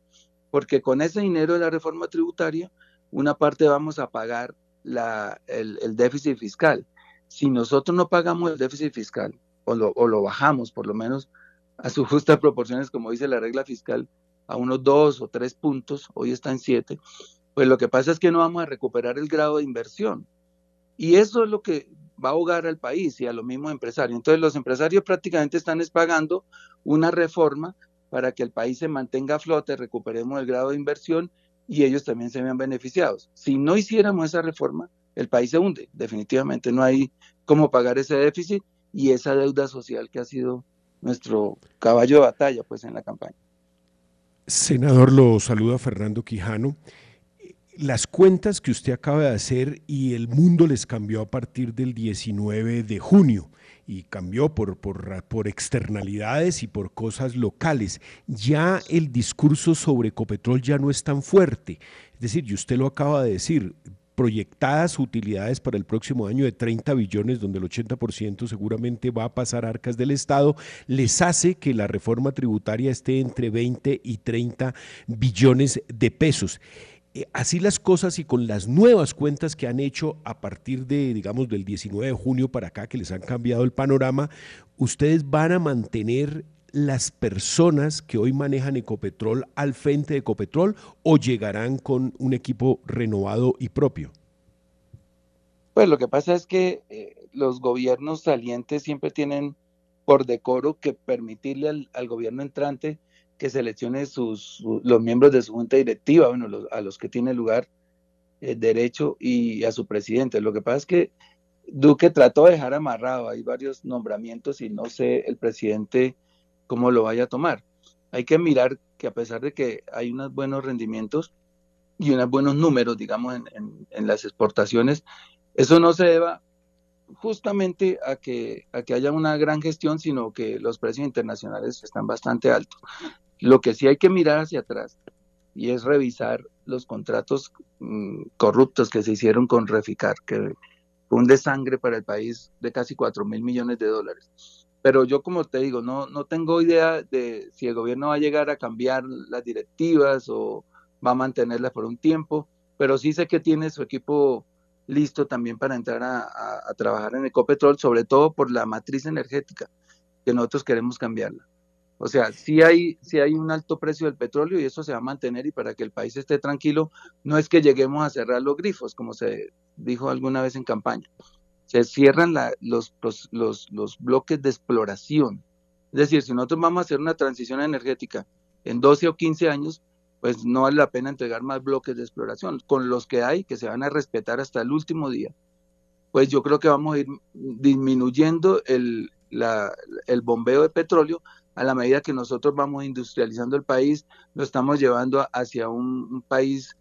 porque 0.51 0.81
con 0.81 1.01
ese 1.01 1.21
dinero 1.21 1.53
de 1.53 1.59
la 1.59 1.69
reforma 1.69 2.07
tributaria, 2.07 2.71
una 3.11 3.35
parte 3.35 3.67
vamos 3.67 3.99
a 3.99 4.09
pagar 4.09 4.55
la, 4.83 5.39
el, 5.47 5.95
déficit 5.95 6.37
fiscal. 6.37 6.85
Si 7.27 7.49
nosotros 7.49 7.95
no 7.95 8.09
pagamos 8.09 8.51
el 8.51 8.57
déficit 8.57 8.93
fiscal, 8.93 9.39
o 9.65 9.75
lo, 9.75 9.93
o 9.95 10.07
lo 10.07 10.21
bajamos 10.21 10.71
por 10.71 10.87
lo 10.87 10.93
menos 10.93 11.29
a 11.83 11.89
sus 11.89 12.07
justas 12.07 12.39
proporciones, 12.39 12.89
como 12.89 13.11
dice 13.11 13.27
la 13.27 13.41
regla 13.41 13.65
fiscal, 13.65 14.07
a 14.47 14.55
unos 14.55 14.81
dos 14.83 15.21
o 15.21 15.27
tres 15.27 15.53
puntos, 15.53 16.07
hoy 16.13 16.31
está 16.31 16.49
en 16.49 16.59
siete, 16.59 16.97
pues 17.53 17.67
lo 17.67 17.77
que 17.77 17.89
pasa 17.89 18.11
es 18.11 18.19
que 18.19 18.31
no 18.31 18.39
vamos 18.39 18.63
a 18.63 18.65
recuperar 18.65 19.19
el 19.19 19.27
grado 19.27 19.57
de 19.57 19.63
inversión. 19.63 20.25
Y 20.95 21.15
eso 21.15 21.43
es 21.43 21.49
lo 21.49 21.61
que 21.61 21.89
va 22.23 22.29
a 22.29 22.31
ahogar 22.31 22.65
al 22.65 22.77
país 22.77 23.19
y 23.19 23.27
a 23.27 23.33
los 23.33 23.43
mismos 23.43 23.73
empresarios. 23.73 24.15
Entonces 24.15 24.39
los 24.39 24.55
empresarios 24.55 25.03
prácticamente 25.03 25.57
están 25.57 25.81
pagando 25.91 26.45
una 26.85 27.11
reforma 27.11 27.75
para 28.09 28.31
que 28.31 28.43
el 28.43 28.51
país 28.51 28.77
se 28.77 28.87
mantenga 28.87 29.35
a 29.35 29.39
flote, 29.39 29.75
recuperemos 29.75 30.39
el 30.39 30.45
grado 30.45 30.69
de 30.69 30.77
inversión 30.77 31.31
y 31.67 31.83
ellos 31.83 32.05
también 32.05 32.29
se 32.29 32.41
vean 32.41 32.57
beneficiados. 32.57 33.29
Si 33.33 33.57
no 33.57 33.75
hiciéramos 33.75 34.25
esa 34.27 34.41
reforma, 34.41 34.89
el 35.15 35.27
país 35.27 35.49
se 35.49 35.57
hunde. 35.57 35.89
Definitivamente 35.91 36.71
no 36.71 36.81
hay 36.81 37.11
cómo 37.43 37.69
pagar 37.69 37.97
ese 37.97 38.15
déficit 38.15 38.63
y 38.93 39.11
esa 39.11 39.35
deuda 39.35 39.67
social 39.67 40.09
que 40.09 40.19
ha 40.19 40.25
sido 40.25 40.63
nuestro 41.03 41.57
caballo 41.79 42.17
de 42.17 42.21
batalla 42.21 42.63
pues 42.63 42.83
en 42.83 42.93
la 42.93 43.03
campaña. 43.03 43.35
Senador, 44.47 45.11
lo 45.11 45.39
saluda 45.39 45.77
Fernando 45.77 46.23
Quijano. 46.23 46.75
Las 47.77 48.07
cuentas 48.07 48.61
que 48.61 48.71
usted 48.71 48.93
acaba 48.93 49.21
de 49.21 49.35
hacer 49.35 49.81
y 49.87 50.13
el 50.13 50.27
mundo 50.27 50.67
les 50.67 50.85
cambió 50.85 51.21
a 51.21 51.29
partir 51.29 51.73
del 51.73 51.93
19 51.93 52.83
de 52.83 52.99
junio 52.99 53.49
y 53.87 54.03
cambió 54.03 54.53
por, 54.53 54.77
por, 54.77 55.23
por, 55.23 55.47
externalidades 55.47 56.61
y 56.63 56.67
por 56.67 56.93
cosas 56.93 57.35
locales. 57.35 57.99
Ya 58.27 58.81
el 58.89 59.11
discurso 59.11 59.75
sobre 59.75 60.09
Ecopetrol 60.09 60.61
ya 60.61 60.77
no 60.77 60.89
es 60.89 61.03
tan 61.03 61.23
fuerte. 61.23 61.79
Es 62.13 62.19
decir, 62.19 62.49
y 62.49 62.53
usted 62.53 62.77
lo 62.77 62.85
acaba 62.85 63.23
de 63.23 63.33
decir, 63.33 63.75
proyectadas 64.15 64.99
utilidades 64.99 65.59
para 65.59 65.77
el 65.77 65.85
próximo 65.85 66.27
año 66.27 66.45
de 66.45 66.51
30 66.51 66.93
billones, 66.93 67.39
donde 67.39 67.59
el 67.59 67.65
80% 67.65 68.47
seguramente 68.47 69.11
va 69.11 69.25
a 69.25 69.33
pasar 69.33 69.65
a 69.65 69.69
arcas 69.69 69.97
del 69.97 70.11
Estado, 70.11 70.55
les 70.87 71.21
hace 71.21 71.55
que 71.55 71.73
la 71.73 71.87
reforma 71.87 72.31
tributaria 72.31 72.91
esté 72.91 73.19
entre 73.19 73.49
20 73.49 74.01
y 74.03 74.17
30 74.17 74.73
billones 75.07 75.81
de 75.87 76.11
pesos. 76.11 76.59
Eh, 77.15 77.27
así 77.31 77.59
las 77.59 77.79
cosas 77.79 78.17
y 78.17 78.23
con 78.23 78.47
las 78.47 78.67
nuevas 78.67 79.13
cuentas 79.13 79.55
que 79.55 79.67
han 79.67 79.79
hecho 79.79 80.17
a 80.23 80.41
partir 80.41 80.87
de, 80.87 81.13
digamos, 81.13 81.47
del 81.47 81.63
19 81.63 82.07
de 82.07 82.13
junio 82.13 82.49
para 82.49 82.67
acá, 82.67 82.87
que 82.87 82.97
les 82.97 83.11
han 83.11 83.21
cambiado 83.21 83.63
el 83.63 83.71
panorama, 83.71 84.29
ustedes 84.77 85.29
van 85.29 85.51
a 85.51 85.59
mantener 85.59 86.43
las 86.73 87.11
personas 87.11 88.01
que 88.01 88.17
hoy 88.17 88.33
manejan 88.33 88.75
Ecopetrol 88.75 89.45
al 89.55 89.73
frente 89.73 90.15
de 90.15 90.19
Ecopetrol 90.19 90.75
o 91.03 91.17
llegarán 91.17 91.77
con 91.77 92.13
un 92.17 92.33
equipo 92.33 92.79
renovado 92.85 93.55
y 93.59 93.69
propio? 93.69 94.11
Pues 95.73 95.87
lo 95.87 95.97
que 95.97 96.07
pasa 96.07 96.33
es 96.33 96.45
que 96.45 96.81
eh, 96.89 97.15
los 97.31 97.61
gobiernos 97.61 98.23
salientes 98.23 98.83
siempre 98.83 99.11
tienen 99.11 99.55
por 100.05 100.25
decoro 100.25 100.79
que 100.79 100.93
permitirle 100.93 101.87
al, 101.93 102.07
gobierno 102.07 102.41
entrante 102.41 102.99
que 103.37 103.49
seleccione 103.49 104.05
sus, 104.05 104.63
los 104.83 105.01
miembros 105.01 105.31
de 105.31 105.41
su 105.41 105.53
junta 105.53 105.77
directiva, 105.77 106.27
bueno, 106.27 106.47
a 106.71 106.81
los 106.81 106.97
que 106.97 107.07
tiene 107.07 107.33
lugar 107.33 107.67
eh, 108.41 108.55
derecho 108.55 109.15
y 109.19 109.63
a 109.63 109.71
su 109.71 109.85
presidente. 109.85 110.41
Lo 110.41 110.53
que 110.53 110.61
pasa 110.61 110.77
es 110.77 110.85
que 110.85 111.11
Duque 111.67 112.09
trató 112.09 112.45
de 112.45 112.51
dejar 112.51 112.73
amarrado, 112.73 113.29
hay 113.29 113.41
varios 113.41 113.85
nombramientos 113.85 114.59
y 114.59 114.69
no 114.69 114.85
sé 114.85 115.19
el 115.27 115.37
presidente 115.37 116.15
cómo 116.73 116.89
lo 116.89 117.03
vaya 117.03 117.25
a 117.25 117.27
tomar. 117.27 117.63
Hay 118.09 118.25
que 118.25 118.39
mirar 118.39 118.79
que 118.97 119.05
a 119.05 119.13
pesar 119.13 119.41
de 119.41 119.53
que 119.53 119.83
hay 119.93 120.09
unos 120.09 120.33
buenos 120.33 120.65
rendimientos 120.65 121.31
y 121.99 122.09
unos 122.09 122.27
buenos 122.31 122.55
números, 122.55 122.97
digamos, 122.97 123.35
en, 123.35 124.07
las 124.07 124.25
exportaciones, 124.25 125.03
eso 125.53 125.79
no 125.79 125.93
se 125.93 126.05
deba 126.05 126.41
justamente 127.17 127.99
a 128.03 128.15
que, 128.15 128.65
a 128.71 128.81
que 128.81 128.95
haya 128.95 129.11
una 129.11 129.37
gran 129.37 129.61
gestión, 129.61 129.99
sino 129.99 130.33
que 130.33 130.57
los 130.57 130.79
precios 130.79 131.05
internacionales 131.05 131.83
están 131.83 132.07
bastante 132.07 132.49
altos. 132.49 132.81
Lo 133.37 133.61
que 133.61 133.75
sí 133.75 133.85
hay 133.85 133.97
que 133.97 134.09
mirar 134.09 134.39
hacia 134.39 134.61
atrás 134.61 134.97
y 135.53 135.69
es 135.69 135.83
revisar 135.83 136.43
los 136.65 136.87
contratos 136.87 137.53
mm, 137.81 138.23
corruptos 138.37 138.89
que 138.89 139.03
se 139.03 139.11
hicieron 139.11 139.45
con 139.45 139.67
Reficar, 139.67 140.15
que 140.25 140.55
fue 141.07 141.19
un 141.19 141.27
desangre 141.27 141.77
para 141.77 141.97
el 141.97 142.03
país 142.03 142.51
de 142.61 142.71
casi 142.71 142.95
4 142.95 143.25
mil 143.25 143.43
millones 143.43 143.77
de 143.77 143.85
dólares 143.85 144.62
pero 144.83 145.05
yo 145.05 145.23
como 145.23 145.45
te 145.45 145.59
digo, 145.59 145.81
no, 145.81 146.07
no 146.07 146.25
tengo 146.25 146.61
idea 146.61 147.01
de 147.03 147.49
si 147.53 147.67
el 147.67 147.73
gobierno 147.73 148.09
va 148.09 148.15
a 148.15 148.19
llegar 148.19 148.49
a 148.49 148.57
cambiar 148.57 149.05
las 149.05 149.41
directivas 149.45 150.27
o 150.27 150.65
va 151.03 151.11
a 151.11 151.15
mantenerlas 151.15 151.71
por 151.71 151.85
un 151.85 151.97
tiempo, 151.97 152.49
pero 152.77 152.97
sí 152.97 153.13
sé 153.13 153.25
que 153.25 153.39
tiene 153.39 153.69
su 153.69 153.81
equipo 153.81 154.45
listo 154.87 155.25
también 155.25 155.57
para 155.57 155.75
entrar 155.75 156.03
a, 156.03 156.73
trabajar 156.75 157.15
en 157.15 157.25
Ecopetrol, 157.25 157.79
sobre 157.79 158.03
todo 158.03 158.33
por 158.33 158.51
la 158.51 158.65
matriz 158.65 159.05
energética, 159.05 159.69
que 160.25 160.33
nosotros 160.33 160.65
queremos 160.65 160.97
cambiarla. 160.97 161.47
O 161.97 162.09
sea, 162.09 162.33
si 162.33 162.61
hay, 162.61 162.97
si 163.01 163.21
hay 163.21 163.35
un 163.35 163.51
alto 163.51 163.79
precio 163.79 164.07
del 164.07 164.17
petróleo 164.17 164.59
y 164.59 164.65
eso 164.65 164.83
se 164.83 164.91
va 164.91 164.97
a 164.97 165.01
mantener 165.01 165.45
y 165.45 165.53
para 165.53 165.75
que 165.75 165.83
el 165.83 165.91
país 165.91 166.17
esté 166.17 166.39
tranquilo, 166.39 166.91
no 167.23 167.37
es 167.37 167.47
que 167.47 167.61
lleguemos 167.61 168.05
a 168.05 168.09
cerrar 168.09 168.41
los 168.41 168.57
grifos, 168.57 168.95
como 168.95 169.13
se 169.13 169.53
dijo 169.77 170.09
alguna 170.09 170.41
vez 170.41 170.57
en 170.57 170.65
campaña 170.65 171.09
se 171.73 171.83
cierran 171.83 172.35
los, 172.61 172.93
los, 173.31 173.67
los, 173.71 173.97
bloques 173.97 174.39
de 174.39 174.49
exploración. 174.49 175.43
Es 175.91 176.01
decir, 176.01 176.21
si 176.21 176.31
nosotros 176.31 176.61
vamos 176.61 176.77
a 176.77 176.81
hacer 176.81 176.99
una 176.99 177.15
transición 177.15 177.61
energética 177.61 178.27
en 178.63 178.79
12 178.79 179.07
o 179.07 179.15
15 179.15 179.49
años, 179.49 179.81
pues 180.21 180.45
no 180.45 180.61
vale 180.61 180.77
la 180.77 180.91
pena 180.91 181.09
entregar 181.09 181.41
más 181.41 181.63
bloques 181.63 181.95
de 181.95 182.03
exploración. 182.03 182.59
Con 182.67 182.89
los 182.89 183.07
que 183.07 183.23
hay, 183.23 183.43
que 183.43 183.57
se 183.57 183.67
van 183.67 183.81
a 183.81 183.89
respetar 183.89 184.39
hasta 184.39 184.61
el 184.61 184.71
último 184.71 185.09
día, 185.09 185.33
pues 186.11 186.29
yo 186.29 186.43
creo 186.43 186.59
que 186.59 186.67
vamos 186.67 186.93
a 186.93 186.99
ir 186.99 187.07
disminuyendo 187.33 188.61
el, 188.67 189.09
la, 189.31 189.73
el 190.05 190.21
bombeo 190.21 190.61
de 190.61 190.69
petróleo 190.69 191.23
a 191.55 191.63
la 191.63 191.73
medida 191.73 192.01
que 192.01 192.13
nosotros 192.13 192.53
vamos 192.53 192.83
industrializando 192.83 193.55
el 193.55 193.63
país, 193.63 194.05
lo 194.35 194.43
estamos 194.43 194.79
llevando 194.79 195.27
hacia 195.33 195.69
un, 195.69 196.21
país 196.27 196.77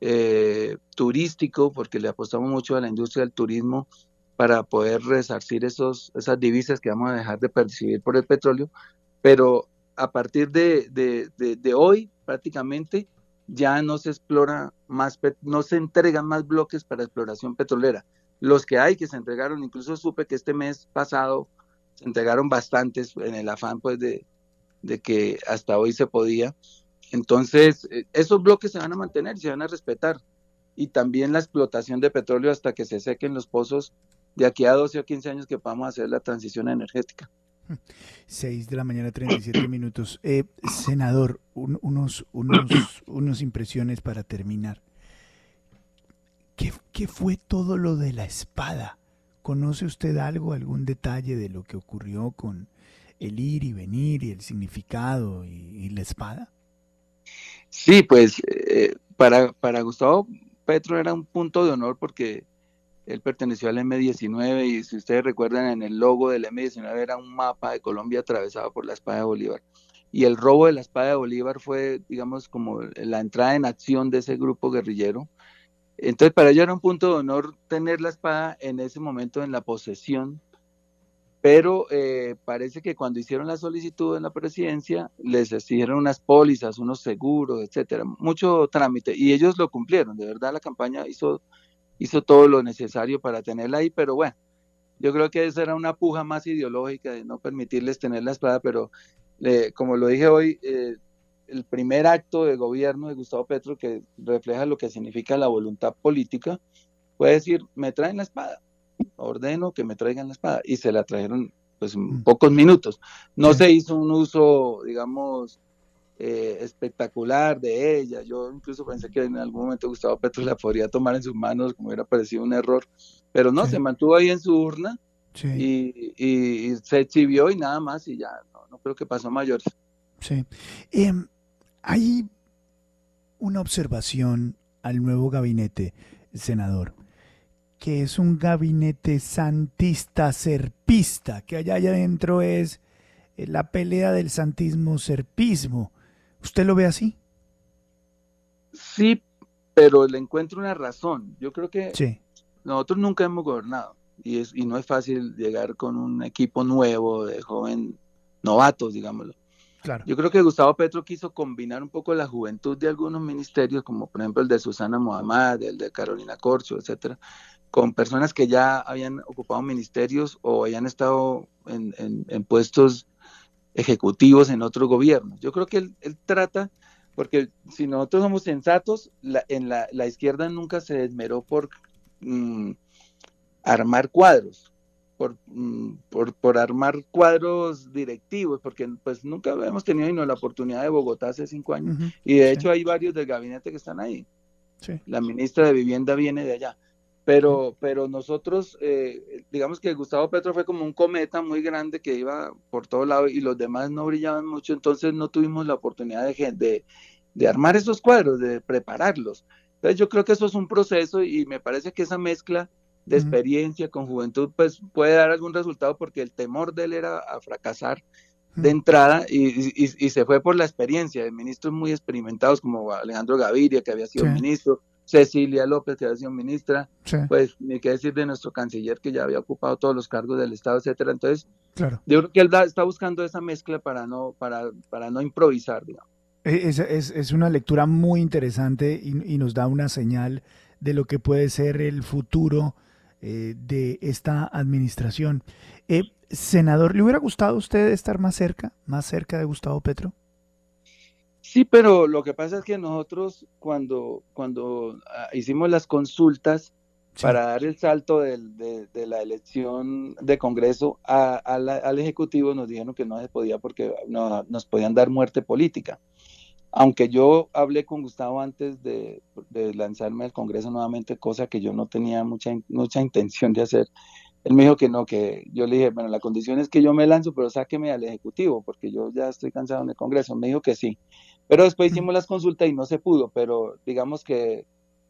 eh, 0.00 0.78
turístico, 0.96 1.70
porque 1.70 2.00
le 2.00 2.08
apostamos 2.08 2.50
mucho 2.50 2.74
a 2.74 2.80
la 2.80 2.88
industria 2.88 3.20
del 3.24 3.32
turismo 3.32 3.86
para 4.36 4.62
poder 4.62 5.02
resarcir 5.02 5.64
esos, 5.64 6.10
esas 6.14 6.38
divisas 6.38 6.80
que 6.80 6.90
vamos 6.90 7.10
a 7.10 7.14
dejar 7.14 7.38
de 7.38 7.48
percibir 7.48 8.02
por 8.02 8.16
el 8.16 8.24
petróleo, 8.24 8.70
pero 9.20 9.68
a 9.96 10.10
partir 10.10 10.50
de, 10.50 10.88
de, 10.90 11.74
hoy 11.74 12.10
prácticamente 12.24 13.06
ya 13.46 13.82
no 13.82 13.98
se 13.98 14.10
explora 14.10 14.72
más, 14.88 15.18
no 15.42 15.62
se 15.62 15.76
entregan 15.76 16.26
más 16.26 16.46
bloques 16.46 16.84
para 16.84 17.02
exploración 17.02 17.54
petrolera. 17.54 18.04
Los 18.40 18.66
que 18.66 18.78
hay 18.78 18.96
que 18.96 19.06
se 19.06 19.16
entregaron, 19.16 19.62
incluso 19.62 19.96
supe 19.96 20.26
que 20.26 20.34
este 20.34 20.54
mes 20.54 20.88
pasado 20.92 21.48
se 21.94 22.04
entregaron 22.04 22.48
bastantes 22.48 23.14
en 23.16 23.34
el 23.34 23.48
afán 23.48 23.80
pues 23.80 23.98
de, 23.98 24.26
de 24.82 25.00
que 25.00 25.38
hasta 25.46 25.78
hoy 25.78 25.92
se 25.92 26.06
podía. 26.06 26.54
Entonces, 27.12 27.86
eh, 27.90 28.06
esos 28.12 28.42
bloques 28.42 28.72
se 28.72 28.78
van 28.78 28.92
a 28.92 28.96
mantener, 28.96 29.38
se 29.38 29.50
van 29.50 29.62
a 29.62 29.68
respetar. 29.68 30.20
Y 30.74 30.88
también 30.88 31.32
la 31.32 31.38
explotación 31.38 32.00
de 32.00 32.10
petróleo 32.10 32.50
hasta 32.50 32.72
que 32.72 32.86
se 32.86 32.98
sequen 32.98 33.34
los 33.34 33.46
pozos 33.46 33.92
de 34.34 34.46
aquí 34.46 34.64
a 34.64 34.72
12 34.72 34.98
o 34.98 35.04
15 35.04 35.30
años 35.30 35.46
que 35.46 35.58
podamos 35.58 35.88
hacer 35.88 36.08
la 36.08 36.20
transición 36.20 36.68
energética. 36.68 37.30
6 38.26 38.68
de 38.68 38.76
la 38.76 38.84
mañana, 38.84 39.10
37 39.10 39.68
minutos. 39.68 40.20
Eh, 40.22 40.44
senador, 40.68 41.40
unos, 41.54 42.26
unos, 42.32 43.02
unos 43.06 43.42
impresiones 43.42 44.00
para 44.00 44.22
terminar. 44.22 44.82
¿Qué, 46.56 46.72
¿Qué 46.92 47.08
fue 47.08 47.36
todo 47.36 47.78
lo 47.78 47.96
de 47.96 48.12
la 48.12 48.24
espada? 48.24 48.98
¿Conoce 49.42 49.84
usted 49.84 50.16
algo, 50.18 50.52
algún 50.52 50.84
detalle 50.84 51.36
de 51.36 51.48
lo 51.48 51.64
que 51.64 51.76
ocurrió 51.76 52.30
con 52.32 52.68
el 53.18 53.40
ir 53.40 53.64
y 53.64 53.72
venir 53.72 54.22
y 54.24 54.30
el 54.30 54.40
significado 54.40 55.44
y, 55.44 55.88
la 55.90 56.02
espada? 56.02 56.52
Sí, 57.70 58.02
pues 58.02 58.40
eh, 58.46 58.94
para, 59.16 59.52
para 59.52 59.80
Gustavo 59.82 60.26
Petro 60.64 60.98
era 60.98 61.12
un 61.12 61.24
punto 61.24 61.64
de 61.64 61.72
honor 61.72 61.96
porque 61.98 62.44
él 63.06 63.20
perteneció 63.20 63.68
al 63.68 63.78
M19 63.78 64.64
y 64.64 64.84
si 64.84 64.96
ustedes 64.96 65.24
recuerdan 65.24 65.66
en 65.66 65.82
el 65.82 65.98
logo 65.98 66.30
del 66.30 66.44
M19 66.44 66.96
era 66.98 67.16
un 67.16 67.34
mapa 67.34 67.72
de 67.72 67.80
Colombia 67.80 68.20
atravesado 68.20 68.72
por 68.72 68.86
la 68.86 68.92
espada 68.92 69.18
de 69.18 69.24
Bolívar. 69.24 69.62
Y 70.12 70.24
el 70.24 70.36
robo 70.36 70.66
de 70.66 70.72
la 70.72 70.82
espada 70.82 71.08
de 71.08 71.14
Bolívar 71.16 71.58
fue, 71.58 72.02
digamos, 72.08 72.48
como 72.48 72.82
la 72.82 73.20
entrada 73.20 73.54
en 73.54 73.64
acción 73.64 74.10
de 74.10 74.18
ese 74.18 74.36
grupo 74.36 74.70
guerrillero. 74.70 75.28
Entonces 75.96 76.32
para 76.32 76.50
ellos 76.50 76.64
era 76.64 76.74
un 76.74 76.80
punto 76.80 77.08
de 77.08 77.14
honor 77.14 77.56
tener 77.68 78.00
la 78.00 78.10
espada 78.10 78.56
en 78.60 78.78
ese 78.78 79.00
momento 79.00 79.42
en 79.42 79.52
la 79.52 79.62
posesión, 79.62 80.40
pero 81.40 81.86
eh, 81.90 82.36
parece 82.44 82.82
que 82.82 82.94
cuando 82.94 83.18
hicieron 83.18 83.48
la 83.48 83.56
solicitud 83.56 84.16
en 84.16 84.22
la 84.22 84.30
presidencia 84.30 85.10
les 85.18 85.50
exigieron 85.52 85.98
unas 85.98 86.20
pólizas, 86.20 86.78
unos 86.78 87.00
seguros, 87.00 87.62
etcétera, 87.62 88.04
mucho 88.04 88.68
trámite 88.68 89.12
y 89.16 89.32
ellos 89.32 89.58
lo 89.58 89.68
cumplieron. 89.68 90.16
De 90.16 90.26
verdad 90.26 90.52
la 90.52 90.60
campaña 90.60 91.06
hizo 91.06 91.42
hizo 92.02 92.22
todo 92.22 92.48
lo 92.48 92.64
necesario 92.64 93.20
para 93.20 93.42
tenerla 93.42 93.78
ahí, 93.78 93.90
pero 93.90 94.16
bueno, 94.16 94.34
yo 94.98 95.12
creo 95.12 95.30
que 95.30 95.46
esa 95.46 95.62
era 95.62 95.76
una 95.76 95.94
puja 95.94 96.24
más 96.24 96.46
ideológica 96.48 97.12
de 97.12 97.24
no 97.24 97.38
permitirles 97.38 98.00
tener 98.00 98.24
la 98.24 98.32
espada, 98.32 98.58
pero 98.58 98.90
eh, 99.40 99.70
como 99.72 99.96
lo 99.96 100.08
dije 100.08 100.26
hoy, 100.26 100.58
eh, 100.62 100.96
el 101.46 101.64
primer 101.64 102.08
acto 102.08 102.44
de 102.44 102.56
gobierno 102.56 103.08
de 103.08 103.14
Gustavo 103.14 103.46
Petro 103.46 103.76
que 103.76 104.02
refleja 104.18 104.66
lo 104.66 104.76
que 104.76 104.90
significa 104.90 105.36
la 105.36 105.46
voluntad 105.46 105.94
política, 106.02 106.58
fue 107.18 107.30
decir, 107.30 107.62
me 107.76 107.92
traen 107.92 108.16
la 108.16 108.24
espada, 108.24 108.60
ordeno 109.14 109.70
que 109.70 109.84
me 109.84 109.94
traigan 109.94 110.26
la 110.26 110.32
espada, 110.32 110.60
y 110.64 110.78
se 110.78 110.90
la 110.90 111.04
trajeron 111.04 111.52
pues 111.78 111.94
en 111.94 112.18
mm. 112.18 112.24
pocos 112.24 112.50
minutos. 112.50 113.00
No 113.36 113.54
se 113.54 113.70
hizo 113.70 113.94
un 113.94 114.10
uso, 114.10 114.80
digamos, 114.84 115.60
eh, 116.24 116.58
espectacular 116.60 117.60
de 117.60 117.98
ella. 117.98 118.22
Yo 118.22 118.48
incluso 118.52 118.86
pensé 118.86 119.10
que 119.10 119.24
en 119.24 119.36
algún 119.36 119.62
momento 119.64 119.88
Gustavo 119.88 120.16
Petro 120.20 120.44
la 120.44 120.54
podría 120.54 120.86
tomar 120.86 121.16
en 121.16 121.22
sus 121.24 121.34
manos, 121.34 121.74
como 121.74 121.88
hubiera 121.88 122.04
parecido 122.04 122.44
un 122.44 122.52
error, 122.52 122.84
pero 123.32 123.50
no, 123.50 123.66
se 123.66 123.80
mantuvo 123.80 124.14
ahí 124.14 124.30
en 124.30 124.38
su 124.38 124.56
urna 124.56 124.96
y, 125.42 126.74
se 126.84 127.00
exhibió 127.00 127.50
y 127.50 127.56
nada 127.56 127.80
más 127.80 128.06
y 128.06 128.18
ya, 128.18 128.28
no, 128.70 128.78
creo 128.78 128.94
que 128.94 129.04
pasó 129.04 129.32
mayores. 129.32 129.64
Sí. 130.20 130.44
Em, 130.92 131.26
hay 131.82 132.24
una 133.40 133.60
observación 133.60 134.54
al 134.82 135.02
nuevo 135.02 135.28
gabinete, 135.28 135.92
senador, 136.32 136.94
que 137.80 138.02
es 138.02 138.20
un 138.20 138.38
gabinete 138.38 139.18
santista 139.18 140.32
serpista, 140.32 141.40
que 141.40 141.56
allá 141.56 141.74
adentro 141.74 142.42
es 142.42 142.80
eh, 143.36 143.48
la 143.48 143.72
pelea 143.72 144.12
del 144.12 144.30
santismo 144.30 144.98
serpismo. 144.98 145.90
¿Usted 146.42 146.66
lo 146.66 146.74
ve 146.74 146.86
así? 146.86 147.16
Sí, 148.72 149.22
pero 149.74 150.06
le 150.06 150.18
encuentro 150.18 150.58
una 150.58 150.74
razón. 150.74 151.36
Yo 151.40 151.52
creo 151.52 151.70
que 151.70 152.20
nosotros 152.64 152.98
nunca 152.98 153.24
hemos 153.24 153.44
gobernado 153.44 153.96
y, 154.22 154.38
es, 154.38 154.52
y 154.54 154.66
no 154.66 154.76
es 154.76 154.86
fácil 154.86 155.34
llegar 155.36 155.76
con 155.76 155.96
un 155.96 156.22
equipo 156.22 156.64
nuevo 156.64 157.24
de 157.26 157.40
joven 157.42 157.98
novatos, 158.42 158.92
digámoslo. 158.92 159.34
Claro. 159.82 160.04
Yo 160.06 160.16
creo 160.16 160.30
que 160.30 160.42
Gustavo 160.42 160.76
Petro 160.76 161.04
quiso 161.04 161.32
combinar 161.32 161.82
un 161.82 161.88
poco 161.88 162.14
la 162.14 162.28
juventud 162.28 162.78
de 162.78 162.88
algunos 162.88 163.20
ministerios, 163.20 163.82
como 163.82 164.06
por 164.06 164.20
ejemplo 164.20 164.42
el 164.42 164.48
de 164.48 164.60
Susana 164.60 164.98
Mohamed, 164.98 165.62
el 165.62 165.76
de 165.76 165.90
Carolina 165.90 166.36
Corcho, 166.36 166.78
etcétera, 166.78 167.18
con 167.70 167.92
personas 167.92 168.32
que 168.32 168.46
ya 168.46 168.78
habían 168.78 169.20
ocupado 169.26 169.60
ministerios 169.60 170.38
o 170.42 170.64
habían 170.64 170.86
estado 170.86 171.48
en, 171.66 171.94
en 171.98 172.44
puestos 172.44 173.08
ejecutivos 173.74 174.50
en 174.50 174.62
otros 174.62 174.88
gobiernos. 174.88 175.40
Yo 175.40 175.52
creo 175.52 175.66
que 175.66 175.78
él, 175.78 175.94
trata, 176.26 176.70
porque 177.14 177.48
si 177.70 177.86
nosotros 177.86 178.22
somos 178.22 178.42
sensatos, 178.42 179.10
la, 179.22 179.44
en 179.48 179.68
la, 179.68 179.88
la, 179.92 180.06
izquierda 180.06 180.48
nunca 180.48 180.80
se 180.80 181.04
esmeró 181.04 181.42
por 181.42 181.68
mm, 182.20 182.72
armar 183.62 184.10
cuadros, 184.10 184.72
por, 185.16 185.36
mm, 185.46 185.94
por, 186.10 186.34
por, 186.34 186.58
armar 186.58 187.04
cuadros 187.10 187.92
directivos, 187.92 188.60
porque 188.60 188.88
pues 189.02 189.24
nunca 189.24 189.52
hemos 189.66 189.84
tenido 189.84 190.08
ni 190.08 190.26
la 190.26 190.34
oportunidad 190.34 190.82
de 190.82 190.88
Bogotá 190.88 191.28
hace 191.28 191.46
cinco 191.46 191.74
años, 191.74 191.96
y 192.24 192.36
de 192.36 192.52
hecho 192.52 192.70
hay 192.70 192.84
varios 192.84 193.14
del 193.14 193.26
gabinete 193.26 193.70
que 193.70 193.76
están 193.76 194.00
ahí. 194.00 194.26
La 195.06 195.20
ministra 195.20 195.66
de 195.66 195.74
Vivienda 195.74 196.16
viene 196.16 196.44
de 196.44 196.54
allá 196.54 196.76
pero, 197.24 197.76
pero 197.78 198.08
nosotros, 198.08 198.76
eh, 198.80 199.44
digamos 199.50 199.78
que 199.78 199.94
Gustavo 199.94 200.28
Petro 200.28 200.52
fue 200.52 200.64
como 200.64 200.84
un 200.84 200.92
cometa 200.92 201.40
muy 201.40 201.62
grande 201.62 202.00
que 202.00 202.14
iba 202.14 202.52
por 202.70 202.86
todo 202.86 203.04
lado 203.04 203.28
y 203.28 203.40
los 203.40 203.56
demás 203.56 203.90
no 203.90 204.04
brillaban 204.06 204.46
mucho, 204.46 204.72
entonces 204.72 205.14
no 205.14 205.28
tuvimos 205.28 205.66
la 205.66 205.74
oportunidad 205.74 206.26
de, 206.26 206.52
de, 206.52 206.84
de 207.34 207.48
armar 207.48 207.76
esos 207.76 208.00
cuadros, 208.00 208.40
de 208.40 208.60
prepararlos. 208.60 209.44
Entonces 209.76 209.98
yo 209.98 210.08
creo 210.08 210.24
que 210.24 210.32
eso 210.32 210.46
es 210.46 210.54
un 210.54 210.66
proceso 210.66 211.22
y 211.22 211.46
me 211.46 211.60
parece 211.60 211.92
que 211.92 212.02
esa 212.02 212.18
mezcla 212.18 212.68
de 213.04 213.16
experiencia 213.16 213.88
con 213.88 214.06
juventud 214.06 214.50
pues 214.54 214.80
puede 214.92 215.14
dar 215.14 215.30
algún 215.30 215.52
resultado 215.52 215.96
porque 215.96 216.22
el 216.22 216.30
temor 216.30 216.72
de 216.72 216.84
él 216.84 216.92
era 216.92 217.18
a 217.18 217.40
fracasar 217.40 218.02
de 218.54 218.70
entrada 218.70 219.24
y, 219.28 219.82
y, 219.82 220.10
se 220.10 220.24
fue 220.26 220.42
por 220.42 220.54
la 220.56 220.64
experiencia 220.64 221.24
de 221.24 221.32
ministros 221.32 221.72
muy 221.72 221.90
experimentados 221.90 222.60
como 222.60 222.92
Alejandro 222.92 223.38
Gaviria, 223.38 223.80
que 223.80 223.90
había 223.90 224.06
sido 224.06 224.26
ministro, 224.26 224.82
Cecilia 225.12 225.66
López, 225.66 225.98
que 225.98 226.06
había 226.06 226.16
sido 226.16 226.30
ministra, 226.30 226.88
pues 227.28 227.54
ni 227.60 227.78
qué 227.80 227.90
decir 227.90 228.14
de 228.14 228.24
nuestro 228.24 228.50
canciller 228.50 228.98
que 228.98 229.12
ya 229.12 229.24
había 229.24 229.40
ocupado 229.40 229.76
todos 229.76 229.94
los 229.94 230.08
cargos 230.08 230.38
del 230.38 230.54
Estado, 230.54 230.78
etcétera. 230.78 231.12
Entonces, 231.12 231.46
claro. 231.74 232.00
yo 232.06 232.20
creo 232.20 232.32
que 232.32 232.40
él 232.40 232.50
está 232.64 232.82
buscando 232.82 233.22
esa 233.22 233.42
mezcla 233.42 233.78
para 233.78 234.06
no, 234.06 234.34
para, 234.38 234.70
para 234.88 235.10
no 235.10 235.20
improvisar, 235.20 235.84
digamos. 235.84 236.10
Eh, 236.44 236.62
es, 236.64 236.78
es, 236.78 237.10
es 237.10 237.32
una 237.32 237.50
lectura 237.50 237.84
muy 237.84 238.22
interesante 238.22 238.98
y, 239.02 239.36
nos 239.36 239.52
da 239.52 239.66
una 239.66 239.90
señal 239.90 240.42
de 240.80 240.94
lo 240.94 241.04
que 241.04 241.18
puede 241.18 241.50
ser 241.50 241.82
el 241.82 242.02
futuro 242.02 242.74
eh, 243.20 243.54
de 243.54 243.98
esta 244.00 244.46
administración. 244.46 245.42
Eh, 245.88 246.04
senador, 246.30 246.96
¿le 246.96 247.02
hubiera 247.02 247.18
gustado 247.18 247.56
a 247.56 247.58
usted 247.58 247.88
estar 247.88 248.18
más 248.18 248.34
cerca, 248.34 248.72
más 248.86 249.04
cerca 249.04 249.36
de 249.36 249.44
Gustavo 249.44 249.82
Petro? 249.82 250.14
Sí, 251.52 251.66
pero 251.66 252.06
lo 252.06 252.22
que 252.22 252.32
pasa 252.32 252.56
es 252.56 252.64
que 252.64 252.78
nosotros 252.78 253.44
cuando, 253.58 254.22
cuando 254.32 254.98
ah, 255.06 255.28
hicimos 255.34 255.68
las 255.68 255.86
consultas 255.86 256.72
para 257.20 257.44
dar 257.44 257.62
el 257.62 257.76
salto 257.76 258.20
de, 258.20 258.88
la 258.94 259.20
elección 259.20 260.14
de 260.22 260.38
Congreso 260.38 260.98
al 261.04 261.98
Ejecutivo, 261.98 262.54
nos 262.54 262.68
dijeron 262.68 262.94
que 262.94 263.04
no 263.04 263.20
se 263.20 263.28
podía 263.28 263.58
porque 263.58 263.92
no, 264.08 264.44
nos 264.44 264.64
podían 264.64 264.94
dar 264.94 265.10
muerte 265.10 265.42
política. 265.42 266.00
Aunque 266.70 267.10
yo 267.10 267.50
hablé 267.52 267.84
con 267.84 268.00
Gustavo 268.00 268.40
antes 268.40 268.82
de, 268.82 269.20
lanzarme 269.74 270.24
al 270.24 270.32
Congreso 270.32 270.70
nuevamente, 270.70 271.18
cosa 271.18 271.48
que 271.48 271.60
yo 271.60 271.74
no 271.74 271.86
tenía 271.86 272.24
mucha, 272.24 272.50
mucha 272.70 273.02
intención 273.02 273.52
de 273.52 273.60
hacer, 273.60 273.88
él 274.44 274.54
me 274.54 274.64
dijo 274.64 274.76
que 274.76 274.88
no, 274.88 275.06
que 275.06 275.44
yo 275.52 275.66
le 275.66 275.76
dije, 275.76 275.90
bueno, 275.90 276.08
la 276.08 276.18
condición 276.18 276.58
es 276.58 276.68
que 276.68 276.82
yo 276.82 276.92
me 276.92 277.06
lanzo, 277.06 277.32
pero 277.32 277.48
sáqueme 277.48 277.92
al 277.92 278.02
Ejecutivo, 278.02 278.62
porque 278.62 278.90
yo 278.90 279.12
ya 279.14 279.28
estoy 279.28 279.52
cansado 279.52 279.82
en 279.84 279.90
el 279.90 279.96
Congreso. 279.96 280.34
Me 280.34 280.48
dijo 280.48 280.60
que 280.60 280.74
sí. 280.74 280.98
Pero 281.52 281.64
después 281.64 281.92
hicimos 281.92 282.14
las 282.14 282.26
consultas 282.26 282.66
y 282.66 282.72
no 282.72 282.86
se 282.86 282.98
pudo, 282.98 283.28
pero 283.28 283.76
digamos 283.84 284.24
que 284.24 284.64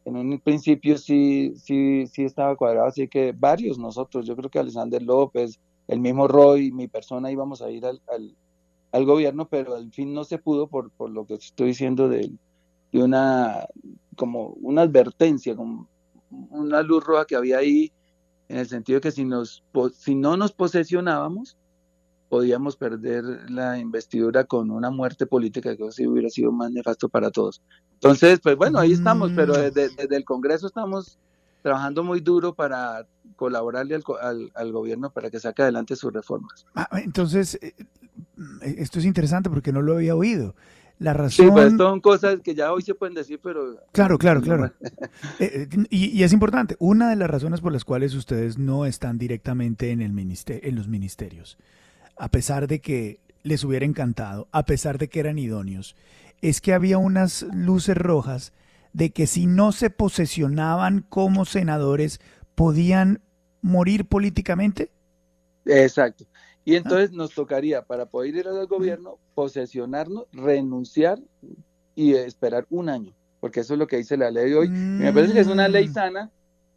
en 0.04 0.16
un 0.16 0.40
principio 0.40 0.98
sí, 0.98 1.52
sí, 1.54 2.08
sí 2.08 2.24
estaba 2.24 2.56
cuadrado, 2.56 2.88
así 2.88 3.06
que 3.06 3.30
varios 3.30 3.78
nosotros, 3.78 4.26
yo 4.26 4.34
creo 4.34 4.50
que 4.50 4.58
Alexander 4.58 5.00
López, 5.00 5.60
el 5.86 6.00
mismo 6.00 6.26
Roy, 6.26 6.72
mi 6.72 6.88
persona 6.88 7.30
íbamos 7.30 7.62
a 7.62 7.70
ir 7.70 7.86
al, 7.86 8.02
al 8.90 9.04
gobierno, 9.04 9.46
pero 9.46 9.76
al 9.76 9.92
fin 9.92 10.12
no 10.12 10.24
se 10.24 10.38
pudo 10.38 10.66
por, 10.66 10.90
por 10.90 11.10
lo 11.10 11.26
que 11.26 11.34
estoy 11.34 11.68
diciendo 11.68 12.08
de, 12.08 12.32
de 12.90 13.02
una, 13.04 13.68
como 14.16 14.48
una 14.62 14.82
advertencia, 14.82 15.54
como 15.54 15.86
una 16.50 16.82
luz 16.82 17.04
roja 17.04 17.24
que 17.24 17.36
había 17.36 17.58
ahí, 17.58 17.92
en 18.48 18.58
el 18.58 18.66
sentido 18.66 18.96
de 18.96 19.02
que 19.02 19.12
si, 19.12 19.24
nos, 19.24 19.62
si 19.94 20.16
no 20.16 20.36
nos 20.36 20.50
posesionábamos, 20.50 21.56
podíamos 22.32 22.76
perder 22.78 23.22
la 23.50 23.78
investidura 23.78 24.44
con 24.44 24.70
una 24.70 24.90
muerte 24.90 25.26
política 25.26 25.76
que 25.76 25.86
así 25.86 26.06
hubiera 26.06 26.30
sido 26.30 26.50
más 26.50 26.70
nefasto 26.70 27.10
para 27.10 27.30
todos. 27.30 27.60
Entonces, 27.92 28.40
pues 28.40 28.56
bueno, 28.56 28.78
ahí 28.78 28.92
estamos, 28.92 29.32
pero 29.36 29.52
mm. 29.52 29.56
desde, 29.58 29.90
desde 29.90 30.16
el 30.16 30.24
Congreso 30.24 30.66
estamos 30.66 31.18
trabajando 31.60 32.02
muy 32.02 32.20
duro 32.20 32.54
para 32.54 33.06
colaborarle 33.36 33.96
al, 34.22 34.50
al, 34.54 34.72
gobierno 34.72 35.10
para 35.10 35.28
que 35.28 35.40
saque 35.40 35.60
adelante 35.60 35.94
sus 35.94 36.10
reformas. 36.10 36.64
Ah, 36.74 36.88
entonces, 37.04 37.58
eh, 37.60 37.74
esto 38.62 38.98
es 38.98 39.04
interesante 39.04 39.50
porque 39.50 39.70
no 39.70 39.82
lo 39.82 39.92
había 39.92 40.16
oído. 40.16 40.54
La 41.00 41.12
razón... 41.12 41.44
Sí, 41.44 41.52
pues 41.52 41.74
son 41.76 42.00
cosas 42.00 42.40
que 42.40 42.54
ya 42.54 42.72
hoy 42.72 42.80
se 42.80 42.94
pueden 42.94 43.14
decir, 43.14 43.40
pero... 43.42 43.76
Claro, 43.92 44.16
claro, 44.16 44.40
claro. 44.40 44.72
Eh, 45.38 45.68
eh, 45.70 45.86
y, 45.90 46.22
es 46.22 46.32
importante, 46.32 46.76
una 46.78 47.10
de 47.10 47.16
las 47.16 47.28
razones 47.28 47.60
por 47.60 47.72
las 47.72 47.84
cuales 47.84 48.14
ustedes 48.14 48.56
no 48.56 48.86
están 48.86 49.18
directamente 49.18 49.90
en, 49.90 50.00
el 50.00 50.12
ministerio, 50.14 50.66
en 50.66 50.76
los 50.76 50.88
ministerios, 50.88 51.58
a 52.16 52.28
pesar 52.28 52.66
de 52.66 52.80
que 52.80 53.20
les 53.42 53.64
hubiera 53.64 53.84
encantado, 53.84 54.48
a 54.52 54.64
pesar 54.64 54.98
de 54.98 55.08
que 55.08 55.20
eran 55.20 55.38
idóneos, 55.38 55.96
es 56.40 56.60
que 56.60 56.74
había 56.74 56.98
unas 56.98 57.42
luces 57.52 57.96
rojas 57.96 58.52
de 58.92 59.10
que 59.10 59.26
si 59.26 59.46
no 59.46 59.72
se 59.72 59.90
posesionaban 59.90 61.04
como 61.08 61.44
senadores 61.44 62.20
podían 62.54 63.20
morir 63.62 64.04
políticamente. 64.04 64.90
Exacto. 65.64 66.24
Y 66.64 66.76
entonces 66.76 67.12
nos 67.12 67.32
tocaría, 67.32 67.82
para 67.82 68.06
poder 68.06 68.36
ir 68.36 68.48
al 68.48 68.66
gobierno, 68.66 69.18
posesionarnos, 69.34 70.26
renunciar 70.32 71.18
y 71.94 72.14
esperar 72.14 72.66
un 72.70 72.88
año, 72.88 73.12
porque 73.40 73.60
eso 73.60 73.74
es 73.74 73.78
lo 73.78 73.86
que 73.86 73.96
dice 73.96 74.16
la 74.16 74.30
ley 74.30 74.52
hoy. 74.52 74.68
Me 74.68 75.12
parece 75.12 75.32
que 75.32 75.40
es 75.40 75.48
una 75.48 75.68
ley 75.68 75.88
mm. 75.88 75.92
sana, 75.92 76.30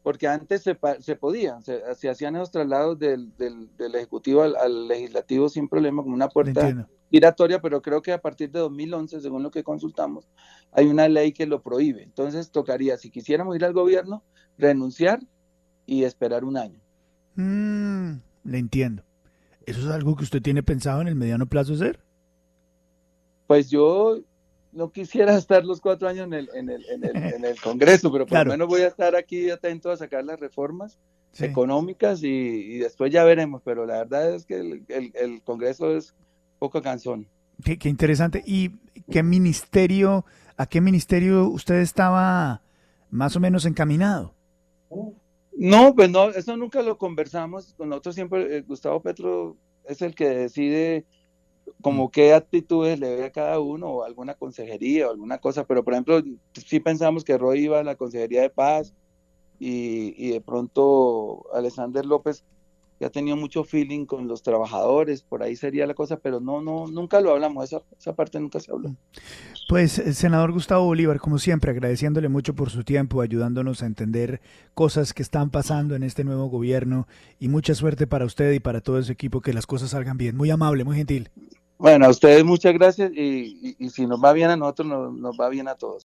porque 0.05 0.27
antes 0.27 0.61
se, 0.61 0.77
se 0.99 1.15
podía, 1.15 1.59
se, 1.63 2.07
hacían 2.07 2.35
esos 2.35 2.51
traslados 2.51 2.99
del, 2.99 3.35
del, 3.37 3.95
Ejecutivo 3.95 4.43
al, 4.43 4.87
Legislativo 4.87 5.49
sin 5.49 5.67
problema, 5.67 6.03
como 6.03 6.13
una 6.13 6.27
puerta 6.27 6.87
giratoria, 7.09 7.59
pero 7.59 7.81
creo 7.81 8.03
que 8.03 8.13
a 8.13 8.21
partir 8.21 8.51
de 8.51 8.59
2011, 8.59 9.19
según 9.19 9.41
lo 9.41 9.49
que 9.49 9.63
consultamos, 9.63 10.29
hay 10.71 10.85
una 10.85 11.07
ley 11.07 11.31
que 11.31 11.47
lo 11.47 11.63
prohíbe. 11.63 12.03
Entonces 12.03 12.51
tocaría, 12.51 12.97
si 12.97 13.09
quisiéramos 13.09 13.55
ir 13.55 13.65
al 13.65 13.73
gobierno, 13.73 14.21
renunciar 14.59 15.21
y 15.87 16.03
esperar 16.03 16.45
un 16.45 16.57
año. 16.57 16.79
Mm, 17.33 18.17
le 18.43 18.59
entiendo. 18.59 19.01
¿Eso 19.65 19.79
es 19.79 19.87
algo 19.87 20.15
que 20.15 20.23
usted 20.23 20.43
tiene 20.43 20.61
pensado 20.61 21.01
en 21.01 21.07
el 21.07 21.15
mediano 21.15 21.47
plazo 21.47 21.73
hacer? 21.73 21.99
Pues 23.47 23.71
yo 23.71 24.19
no 24.75 24.91
quisiera 24.91 25.35
estar 25.37 25.65
los 25.65 25.81
cuatro 25.81 26.07
años 26.07 26.27
en 26.27 26.33
el, 26.33 26.49
en 26.53 26.69
el, 26.69 26.85
en 26.89 27.45
el, 27.45 27.59
Congreso, 27.59 28.11
pero 28.11 28.25
por 28.27 28.45
lo 28.45 28.51
menos 28.51 28.67
voy 28.67 28.81
a 28.81 28.87
estar 28.87 29.15
aquí 29.15 29.49
atento 29.49 29.89
a 29.89 29.97
sacar 29.97 30.23
las 30.23 30.39
reformas 30.39 30.99
económicas 31.39 32.21
y, 32.23 32.77
después 32.77 33.11
ya 33.11 33.23
veremos, 33.23 33.61
pero 33.63 33.85
la 33.85 33.97
verdad 33.97 34.33
es 34.35 34.45
que 34.45 34.59
el, 34.87 35.41
Congreso 35.43 35.95
es 35.95 36.13
poco 36.59 36.81
cansón. 36.81 37.27
Qué, 37.63 37.77
qué, 37.77 37.89
interesante. 37.89 38.43
¿Y 38.45 38.71
qué 39.09 39.23
ministerio, 39.23 40.25
a 40.57 40.65
qué 40.65 40.81
ministerio 40.81 41.47
usted 41.47 41.75
estaba 41.75 42.61
más 43.09 43.35
o 43.35 43.39
menos 43.39 43.65
encaminado? 43.65 44.33
No, 45.57 45.95
pues 45.95 46.09
no, 46.09 46.29
eso 46.29 46.55
nunca 46.57 46.81
lo 46.81 46.97
conversamos. 46.97 47.73
Con 47.73 47.89
nosotros 47.89 48.15
siempre, 48.15 48.57
eh, 48.57 48.61
Gustavo 48.61 49.01
Petro 49.01 49.57
es 49.85 50.01
el 50.01 50.15
que 50.15 50.29
decide 50.29 51.05
como 51.85 52.05
mm. 52.05 52.09
qué 52.09 52.33
actitudes 52.33 52.99
le 52.99 53.15
ve 53.15 53.25
a 53.25 53.31
cada 53.31 53.59
uno, 53.59 53.87
o 53.87 54.03
alguna 54.03 54.33
consejería 54.33 55.07
o 55.07 55.11
alguna 55.11 55.37
cosa, 55.37 55.67
pero 55.67 55.83
por 55.83 55.93
ejemplo, 55.93 56.19
sí 56.53 56.79
pensamos 56.79 57.23
que 57.23 57.37
Roy 57.37 57.65
iba 57.65 57.79
a 57.79 57.83
la 57.83 57.93
Consejería 57.93 58.41
de 58.41 58.49
Paz 58.49 58.95
y, 59.59 60.15
y 60.17 60.31
de 60.31 60.41
pronto 60.41 61.45
Alexander 61.53 62.03
López 62.03 62.43
que 62.97 63.05
ha 63.05 63.11
tenido 63.11 63.37
mucho 63.37 63.63
feeling 63.63 64.05
con 64.07 64.27
los 64.27 64.41
trabajadores, 64.41 65.21
por 65.21 65.43
ahí 65.43 65.55
sería 65.55 65.85
la 65.85 65.93
cosa, 65.93 66.17
pero 66.17 66.39
no, 66.39 66.59
no, 66.59 66.87
nunca 66.87 67.21
lo 67.21 67.31
hablamos, 67.31 67.65
esa, 67.65 67.83
esa 67.99 68.15
parte 68.15 68.39
nunca 68.39 68.59
se 68.59 68.71
habló. 68.71 68.95
Pues, 69.69 69.99
eh, 69.99 70.13
senador 70.13 70.53
Gustavo 70.53 70.85
Bolívar, 70.85 71.19
como 71.19 71.37
siempre, 71.37 71.69
agradeciéndole 71.69 72.29
mucho 72.29 72.55
por 72.55 72.71
su 72.71 72.83
tiempo, 72.83 73.21
ayudándonos 73.21 73.83
a 73.83 73.85
entender 73.85 74.41
cosas 74.73 75.13
que 75.13 75.21
están 75.21 75.51
pasando 75.51 75.95
en 75.95 76.01
este 76.01 76.23
nuevo 76.23 76.47
gobierno 76.47 77.07
y 77.39 77.49
mucha 77.49 77.75
suerte 77.75 78.07
para 78.07 78.25
usted 78.25 78.53
y 78.53 78.59
para 78.59 78.81
todo 78.81 78.97
ese 78.97 79.11
equipo, 79.11 79.41
que 79.41 79.53
las 79.53 79.67
cosas 79.67 79.91
salgan 79.91 80.17
bien. 80.17 80.35
Muy 80.35 80.49
amable, 80.49 80.83
muy 80.83 80.95
gentil. 80.95 81.29
Bueno, 81.77 82.05
a 82.05 82.09
ustedes 82.09 82.43
muchas 82.45 82.73
gracias 82.73 83.11
y, 83.13 83.75
y, 83.79 83.89
si 83.89 84.07
nos 84.07 84.23
va 84.23 84.33
bien 84.33 84.49
a 84.49 84.55
nosotros, 84.57 84.87
nos 85.13 85.35
va 85.39 85.49
bien 85.49 85.67
a 85.67 85.75
todos. 85.75 86.07